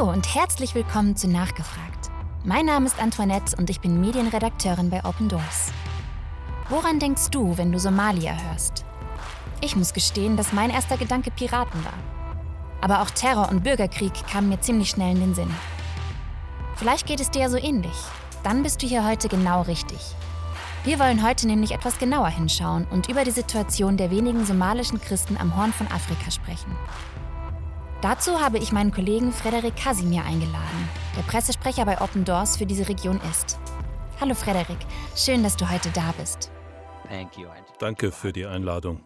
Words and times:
Hallo 0.00 0.12
und 0.12 0.34
herzlich 0.34 0.74
willkommen 0.74 1.14
zu 1.14 1.28
Nachgefragt. 1.28 2.10
Mein 2.42 2.64
Name 2.64 2.86
ist 2.86 2.98
Antoinette 2.98 3.54
und 3.58 3.68
ich 3.68 3.80
bin 3.80 4.00
Medienredakteurin 4.00 4.88
bei 4.88 5.04
Open 5.04 5.28
Doors. 5.28 5.72
Woran 6.70 6.98
denkst 6.98 7.28
du, 7.30 7.58
wenn 7.58 7.70
du 7.70 7.78
Somalia 7.78 8.32
hörst? 8.32 8.86
Ich 9.60 9.76
muss 9.76 9.92
gestehen, 9.92 10.38
dass 10.38 10.54
mein 10.54 10.70
erster 10.70 10.96
Gedanke 10.96 11.30
Piraten 11.30 11.84
war. 11.84 11.92
Aber 12.80 13.02
auch 13.02 13.10
Terror 13.10 13.50
und 13.50 13.62
Bürgerkrieg 13.62 14.14
kamen 14.26 14.48
mir 14.48 14.60
ziemlich 14.60 14.88
schnell 14.88 15.14
in 15.16 15.20
den 15.20 15.34
Sinn. 15.34 15.54
Vielleicht 16.76 17.06
geht 17.06 17.20
es 17.20 17.30
dir 17.30 17.42
ja 17.42 17.50
so 17.50 17.58
ähnlich. 17.58 17.96
Dann 18.42 18.62
bist 18.62 18.82
du 18.82 18.86
hier 18.86 19.06
heute 19.06 19.28
genau 19.28 19.62
richtig. 19.62 20.00
Wir 20.82 20.98
wollen 20.98 21.22
heute 21.22 21.46
nämlich 21.46 21.72
etwas 21.72 21.98
genauer 21.98 22.28
hinschauen 22.28 22.86
und 22.90 23.10
über 23.10 23.24
die 23.24 23.32
Situation 23.32 23.98
der 23.98 24.10
wenigen 24.10 24.46
somalischen 24.46 24.98
Christen 24.98 25.36
am 25.36 25.58
Horn 25.58 25.74
von 25.74 25.88
Afrika 25.88 26.30
sprechen. 26.30 26.74
Dazu 28.02 28.40
habe 28.40 28.56
ich 28.56 28.72
meinen 28.72 28.92
Kollegen 28.92 29.30
Frederik 29.30 29.76
Kasimir 29.76 30.24
eingeladen, 30.24 30.88
der 31.18 31.22
Pressesprecher 31.22 31.84
bei 31.84 32.00
Open 32.00 32.24
Doors 32.24 32.56
für 32.56 32.64
diese 32.64 32.88
Region 32.88 33.20
ist. 33.30 33.58
Hallo 34.18 34.34
Frederik, 34.34 34.78
schön, 35.14 35.42
dass 35.42 35.54
du 35.54 35.70
heute 35.70 35.90
da 35.90 36.12
bist. 36.18 36.50
Danke 37.78 38.10
für 38.10 38.32
die 38.32 38.46
Einladung. 38.46 39.04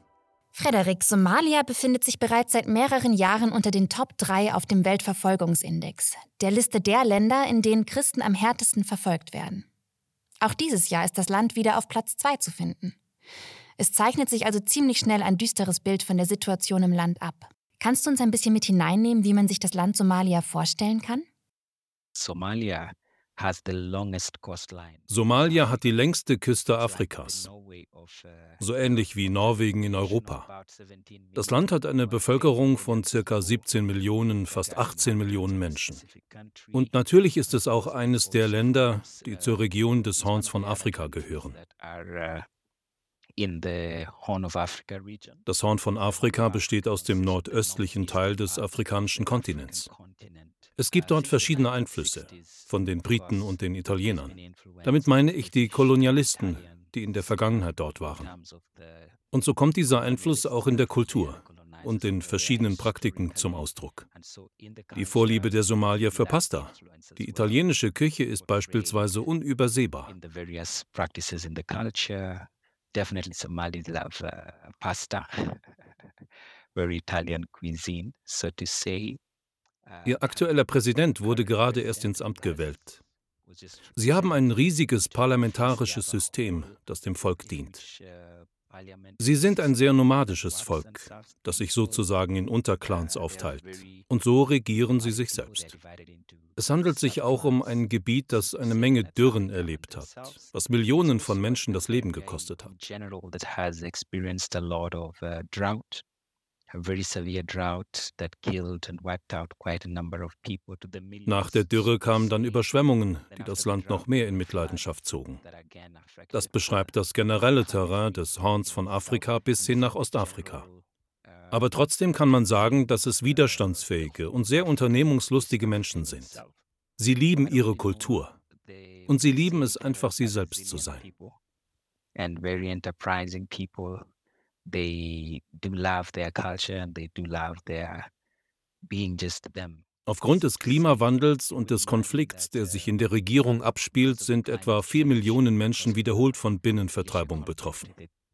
Frederik, 0.52 1.02
Somalia 1.02 1.64
befindet 1.64 2.04
sich 2.04 2.20
bereits 2.20 2.52
seit 2.52 2.68
mehreren 2.68 3.12
Jahren 3.12 3.50
unter 3.50 3.72
den 3.72 3.88
Top 3.88 4.16
3 4.16 4.54
auf 4.54 4.64
dem 4.64 4.84
Weltverfolgungsindex, 4.84 6.12
der 6.40 6.52
Liste 6.52 6.80
der 6.80 7.04
Länder, 7.04 7.48
in 7.48 7.62
denen 7.62 7.86
Christen 7.86 8.22
am 8.22 8.34
härtesten 8.34 8.84
verfolgt 8.84 9.34
werden. 9.34 9.64
Auch 10.38 10.54
dieses 10.54 10.88
Jahr 10.90 11.04
ist 11.04 11.18
das 11.18 11.28
Land 11.28 11.56
wieder 11.56 11.78
auf 11.78 11.88
Platz 11.88 12.16
2 12.16 12.36
zu 12.36 12.52
finden. 12.52 12.94
Es 13.76 13.90
zeichnet 13.90 14.30
sich 14.30 14.46
also 14.46 14.60
ziemlich 14.60 14.98
schnell 14.98 15.24
ein 15.24 15.36
düsteres 15.36 15.80
Bild 15.80 16.04
von 16.04 16.16
der 16.16 16.26
Situation 16.26 16.84
im 16.84 16.92
Land 16.92 17.20
ab. 17.20 17.48
Kannst 17.84 18.06
du 18.06 18.10
uns 18.10 18.22
ein 18.22 18.30
bisschen 18.30 18.54
mit 18.54 18.64
hineinnehmen, 18.64 19.24
wie 19.24 19.34
man 19.34 19.46
sich 19.46 19.60
das 19.60 19.74
Land 19.74 19.94
Somalia 19.94 20.40
vorstellen 20.40 21.02
kann? 21.02 21.22
Somalia 22.14 22.92
Somalia 25.06 25.68
hat 25.68 25.82
die 25.82 25.90
längste 25.90 26.38
Küste 26.38 26.78
Afrikas, 26.78 27.46
so 28.58 28.74
ähnlich 28.74 29.16
wie 29.16 29.28
Norwegen 29.28 29.82
in 29.82 29.94
Europa. 29.94 30.64
Das 31.34 31.50
Land 31.50 31.72
hat 31.72 31.84
eine 31.84 32.06
Bevölkerung 32.06 32.78
von 32.78 33.02
ca. 33.02 33.42
17 33.42 33.84
Millionen, 33.84 34.46
fast 34.46 34.78
18 34.78 35.18
Millionen 35.18 35.58
Menschen. 35.58 36.00
Und 36.72 36.94
natürlich 36.94 37.36
ist 37.36 37.52
es 37.52 37.68
auch 37.68 37.86
eines 37.86 38.30
der 38.30 38.48
Länder, 38.48 39.02
die 39.26 39.38
zur 39.38 39.58
Region 39.58 40.02
des 40.02 40.24
Horns 40.24 40.48
von 40.48 40.64
Afrika 40.64 41.08
gehören. 41.08 41.54
Das 45.44 45.62
Horn 45.62 45.78
von 45.78 45.98
Afrika 45.98 46.48
besteht 46.48 46.88
aus 46.88 47.02
dem 47.02 47.20
nordöstlichen 47.20 48.06
Teil 48.06 48.36
des 48.36 48.58
afrikanischen 48.58 49.24
Kontinents. 49.24 49.90
Es 50.76 50.90
gibt 50.90 51.10
dort 51.10 51.26
verschiedene 51.26 51.70
Einflüsse 51.70 52.26
von 52.66 52.84
den 52.84 53.00
Briten 53.02 53.42
und 53.42 53.60
den 53.60 53.74
Italienern. 53.74 54.54
Damit 54.82 55.06
meine 55.06 55.32
ich 55.32 55.50
die 55.50 55.68
Kolonialisten, 55.68 56.56
die 56.94 57.04
in 57.04 57.12
der 57.12 57.22
Vergangenheit 57.22 57.78
dort 57.78 58.00
waren. 58.00 58.28
Und 59.30 59.44
so 59.44 59.54
kommt 59.54 59.76
dieser 59.76 60.00
Einfluss 60.00 60.46
auch 60.46 60.66
in 60.66 60.76
der 60.76 60.86
Kultur 60.86 61.42
und 61.84 62.04
in 62.04 62.22
verschiedenen 62.22 62.76
Praktiken 62.76 63.34
zum 63.34 63.54
Ausdruck. 63.54 64.06
Die 64.96 65.04
Vorliebe 65.04 65.50
der 65.50 65.62
Somalier 65.62 66.12
für 66.12 66.24
Pasta. 66.24 66.70
Die 67.18 67.28
italienische 67.28 67.92
Küche 67.92 68.24
ist 68.24 68.46
beispielsweise 68.46 69.22
unübersehbar 69.22 70.12
definitely 72.94 73.34
Somalis 73.34 73.88
love 73.88 74.22
uh, 74.22 74.70
pasta, 74.80 75.26
very 76.74 76.96
Italian 76.96 77.44
cuisine, 77.52 78.12
so 78.24 78.50
to 78.50 78.64
say. 78.66 79.16
Uh, 79.86 80.08
Ihr 80.08 80.22
aktueller 80.22 80.64
Präsident 80.64 81.20
wurde 81.20 81.44
gerade 81.44 81.82
erst 81.82 82.04
ins 82.04 82.22
Amt 82.22 82.40
gewählt. 82.42 83.02
Sie 83.94 84.12
haben 84.12 84.32
ein 84.32 84.50
riesiges 84.50 85.08
parlamentarisches 85.08 86.08
System, 86.08 86.64
das 86.86 87.02
dem 87.02 87.14
Volk 87.14 87.46
dient. 87.48 88.00
Sie 89.18 89.34
sind 89.36 89.60
ein 89.60 89.74
sehr 89.74 89.92
nomadisches 89.92 90.60
Volk, 90.60 91.08
das 91.42 91.58
sich 91.58 91.72
sozusagen 91.72 92.36
in 92.36 92.48
Unterclans 92.48 93.16
aufteilt. 93.16 93.62
Und 94.08 94.22
so 94.22 94.42
regieren 94.42 95.00
sie 95.00 95.12
sich 95.12 95.30
selbst. 95.30 95.76
Es 96.56 96.70
handelt 96.70 96.98
sich 96.98 97.22
auch 97.22 97.44
um 97.44 97.62
ein 97.62 97.88
Gebiet, 97.88 98.32
das 98.32 98.54
eine 98.54 98.74
Menge 98.74 99.04
Dürren 99.04 99.50
erlebt 99.50 99.96
hat, 99.96 100.14
was 100.52 100.68
Millionen 100.68 101.18
von 101.18 101.40
Menschen 101.40 101.74
das 101.74 101.88
Leben 101.88 102.12
gekostet 102.12 102.64
hat. 102.64 102.72
Nach 111.26 111.50
der 111.50 111.64
Dürre 111.64 111.98
kamen 112.00 112.28
dann 112.28 112.44
Überschwemmungen, 112.44 113.18
die 113.38 113.44
das 113.44 113.64
Land 113.64 113.88
noch 113.88 114.08
mehr 114.08 114.26
in 114.26 114.34
Mitleidenschaft 114.34 115.06
zogen. 115.06 115.40
Das 116.28 116.48
beschreibt 116.48 116.96
das 116.96 117.12
generelle 117.12 117.64
Terrain 117.64 118.12
des 118.12 118.40
Horns 118.40 118.72
von 118.72 118.88
Afrika 118.88 119.38
bis 119.38 119.64
hin 119.66 119.78
nach 119.78 119.94
Ostafrika. 119.94 120.66
Aber 121.50 121.70
trotzdem 121.70 122.12
kann 122.12 122.28
man 122.28 122.44
sagen, 122.44 122.88
dass 122.88 123.06
es 123.06 123.22
widerstandsfähige 123.22 124.30
und 124.30 124.42
sehr 124.44 124.66
unternehmungslustige 124.66 125.68
Menschen 125.68 126.04
sind. 126.04 126.42
Sie 126.96 127.14
lieben 127.14 127.46
ihre 127.46 127.76
Kultur 127.76 128.34
und 129.06 129.20
sie 129.20 129.30
lieben 129.30 129.62
es 129.62 129.76
einfach, 129.76 130.10
sie 130.10 130.26
selbst 130.26 130.66
zu 130.66 130.78
sein. 130.78 131.00
And 132.16 132.40
very 132.40 132.68
enterprising 132.68 133.48
people 133.48 134.04
they 134.70 135.42
do 135.52 135.70
love 135.70 136.12
their 136.12 136.30
culture 136.30 136.80
and 136.80 136.94
they 136.94 137.10
do 137.14 137.24
love 137.24 137.56
their 137.66 138.06
being 138.88 139.16
just 139.16 139.52
them. 139.54 139.84
Aufgrund 140.06 140.42
des 140.42 140.58
Klimawandels 140.58 141.50
und 141.50 141.70
des 141.70 141.86
Konflikts, 141.86 142.50
der 142.50 142.66
sich 142.66 142.88
in 142.88 142.98
der 142.98 143.10
Regierung 143.10 143.62
abspielt, 143.62 144.20
sind 144.20 144.50
etwa 144.50 144.82
vier 144.82 145.06
Millionen 145.06 145.56
Menschen 145.56 145.96
wiederholt 145.96 146.36
von 146.36 146.60
Binnenvertreibung 146.60 147.46
betroffen. 147.46 147.88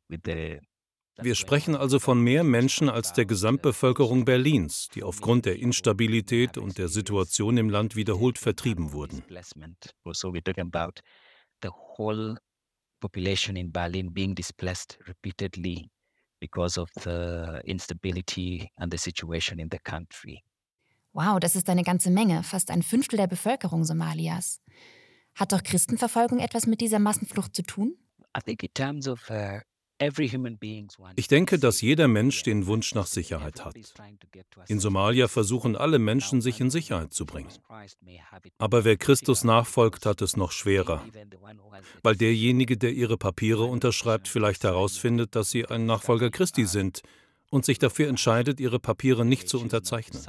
Wir 0.09 1.35
sprechen 1.37 1.77
also 1.77 2.01
von 2.01 2.21
mehr 2.21 2.43
Menschen 2.43 2.89
als 2.89 3.12
der 3.12 3.25
Gesamtbevölkerung 3.25 4.25
Berlins, 4.25 4.89
die 4.95 5.05
aufgrund 5.05 5.45
der 5.45 5.61
Instabilität 5.61 6.59
und 6.59 6.77
der 6.77 6.89
Situation 6.89 7.57
im 7.57 7.71
Land 7.71 7.95
wiederholt 7.95 8.39
vertrieben 8.39 8.93
wurden 8.93 9.23
population 13.01 13.57
in 13.57 13.73
Berlin 13.73 14.12
being 14.12 14.35
displaced 14.35 14.99
repeatedly 15.09 15.91
because 16.41 16.81
of 16.81 16.91
the 17.03 17.61
instability 17.65 18.71
and 18.77 18.93
the 18.93 18.99
situation 18.99 19.59
in 19.59 19.69
the 19.71 19.78
country. 19.78 20.43
Wow, 21.12 21.39
das 21.41 21.56
ist 21.56 21.69
eine 21.69 21.83
ganze 21.83 22.11
Menge, 22.11 22.43
fast 22.43 22.71
ein 22.71 22.83
Fünftel 22.83 23.17
der 23.17 23.27
Bevölkerung 23.27 23.84
Somalias. 23.84 24.61
Hat 25.34 25.53
doch 25.53 25.62
Christenverfolgung 25.62 26.39
etwas 26.39 26.67
mit 26.67 26.81
dieser 26.81 26.99
Massenflucht 26.99 27.55
zu 27.55 27.62
tun? 27.62 27.95
I 28.37 28.41
think 28.41 28.62
in 28.62 28.73
terms 28.75 29.09
of 29.09 29.29
uh, 29.31 29.61
ich 31.16 31.28
denke, 31.28 31.59
dass 31.59 31.81
jeder 31.83 32.09
Mensch 32.09 32.43
den 32.43 32.66
Wunsch 32.66 32.94
nach 32.94 33.06
Sicherheit 33.06 33.65
hat. 33.65 33.77
In 34.69 34.81
Somalia 34.81 35.28
versuchen 35.28 35.77
alle 35.77 35.99
Menschen, 35.99 36.41
sich 36.41 36.61
in 36.61 36.71
Sicherheit 36.71 37.12
zu 37.12 37.27
bringen. 37.27 37.53
Aber 38.59 38.84
wer 38.84 38.97
Christus 38.97 39.44
nachfolgt, 39.44 40.06
hat 40.06 40.22
es 40.22 40.37
noch 40.37 40.53
schwerer, 40.53 41.05
weil 42.03 42.16
derjenige, 42.16 42.78
der 42.78 42.93
ihre 42.93 43.19
Papiere 43.19 43.65
unterschreibt, 43.65 44.28
vielleicht 44.28 44.65
herausfindet, 44.65 45.37
dass 45.37 45.50
sie 45.50 45.66
ein 45.66 45.84
Nachfolger 45.84 46.31
Christi 46.31 46.65
sind 46.65 47.03
und 47.50 47.67
sich 47.67 47.78
dafür 47.78 48.09
entscheidet, 48.09 48.59
ihre 48.59 48.78
Papiere 48.78 49.27
nicht 49.27 49.50
zu 49.50 49.61
unterzeichnen. 49.61 50.22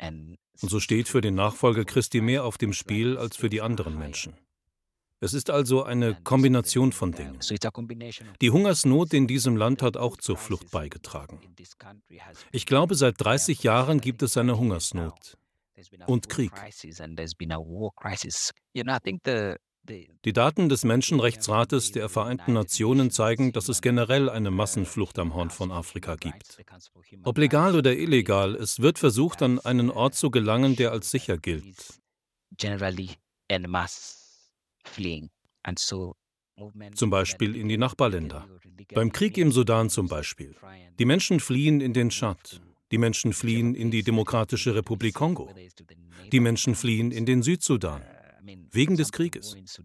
Und 0.00 0.68
so 0.68 0.80
steht 0.80 1.08
für 1.08 1.20
den 1.20 1.36
Nachfolger 1.36 1.84
Christi 1.84 2.20
mehr 2.20 2.44
auf 2.44 2.58
dem 2.58 2.72
Spiel 2.72 3.16
als 3.16 3.36
für 3.36 3.48
die 3.48 3.60
anderen 3.60 3.96
Menschen. 3.96 4.34
Es 5.22 5.34
ist 5.34 5.50
also 5.50 5.84
eine 5.84 6.16
Kombination 6.16 6.90
von 6.90 7.12
Dingen. 7.12 7.38
Die 8.40 8.50
Hungersnot 8.50 9.14
in 9.14 9.28
diesem 9.28 9.56
Land 9.56 9.80
hat 9.80 9.96
auch 9.96 10.16
zur 10.16 10.36
Flucht 10.36 10.72
beigetragen. 10.72 11.38
Ich 12.50 12.66
glaube, 12.66 12.96
seit 12.96 13.20
30 13.20 13.62
Jahren 13.62 14.00
gibt 14.00 14.24
es 14.24 14.36
eine 14.36 14.58
Hungersnot 14.58 15.38
und 16.06 16.28
Krieg. 16.28 16.50
Die 20.24 20.32
Daten 20.32 20.68
des 20.68 20.84
Menschenrechtsrates 20.84 21.92
der 21.92 22.08
Vereinten 22.08 22.52
Nationen 22.52 23.12
zeigen, 23.12 23.52
dass 23.52 23.68
es 23.68 23.80
generell 23.80 24.28
eine 24.28 24.50
Massenflucht 24.50 25.20
am 25.20 25.34
Horn 25.34 25.50
von 25.50 25.70
Afrika 25.70 26.16
gibt. 26.16 26.58
Ob 27.22 27.38
legal 27.38 27.76
oder 27.76 27.96
illegal, 27.96 28.56
es 28.56 28.80
wird 28.80 28.98
versucht, 28.98 29.40
an 29.42 29.60
einen 29.60 29.90
Ort 29.90 30.16
zu 30.16 30.32
gelangen, 30.32 30.74
der 30.74 30.90
als 30.90 31.12
sicher 31.12 31.38
gilt. 31.38 32.00
Generally 32.56 33.10
en 33.48 33.70
masse 33.70 34.21
And 35.64 35.78
so 35.78 36.16
zum 36.94 37.10
Beispiel 37.10 37.56
in 37.56 37.68
die 37.68 37.78
Nachbarländer. 37.78 38.46
Beim 38.94 39.12
Krieg 39.12 39.38
im 39.38 39.52
Sudan 39.52 39.90
zum 39.90 40.08
Beispiel. 40.08 40.54
Die 40.98 41.04
Menschen 41.04 41.40
fliehen 41.40 41.80
in 41.80 41.92
den 41.92 42.10
Tschad. 42.10 42.60
Die 42.90 42.98
Menschen 42.98 43.32
fliehen 43.32 43.74
in 43.74 43.90
die 43.90 44.02
Demokratische 44.02 44.74
Republik 44.74 45.14
Kongo. 45.14 45.50
Die 46.30 46.40
Menschen 46.40 46.74
fliehen 46.74 47.10
in 47.10 47.24
den 47.24 47.42
Südsudan. 47.42 48.02
Wegen 48.70 48.96
des 48.96 49.12
Krieges. 49.12 49.54
Into 49.54 49.82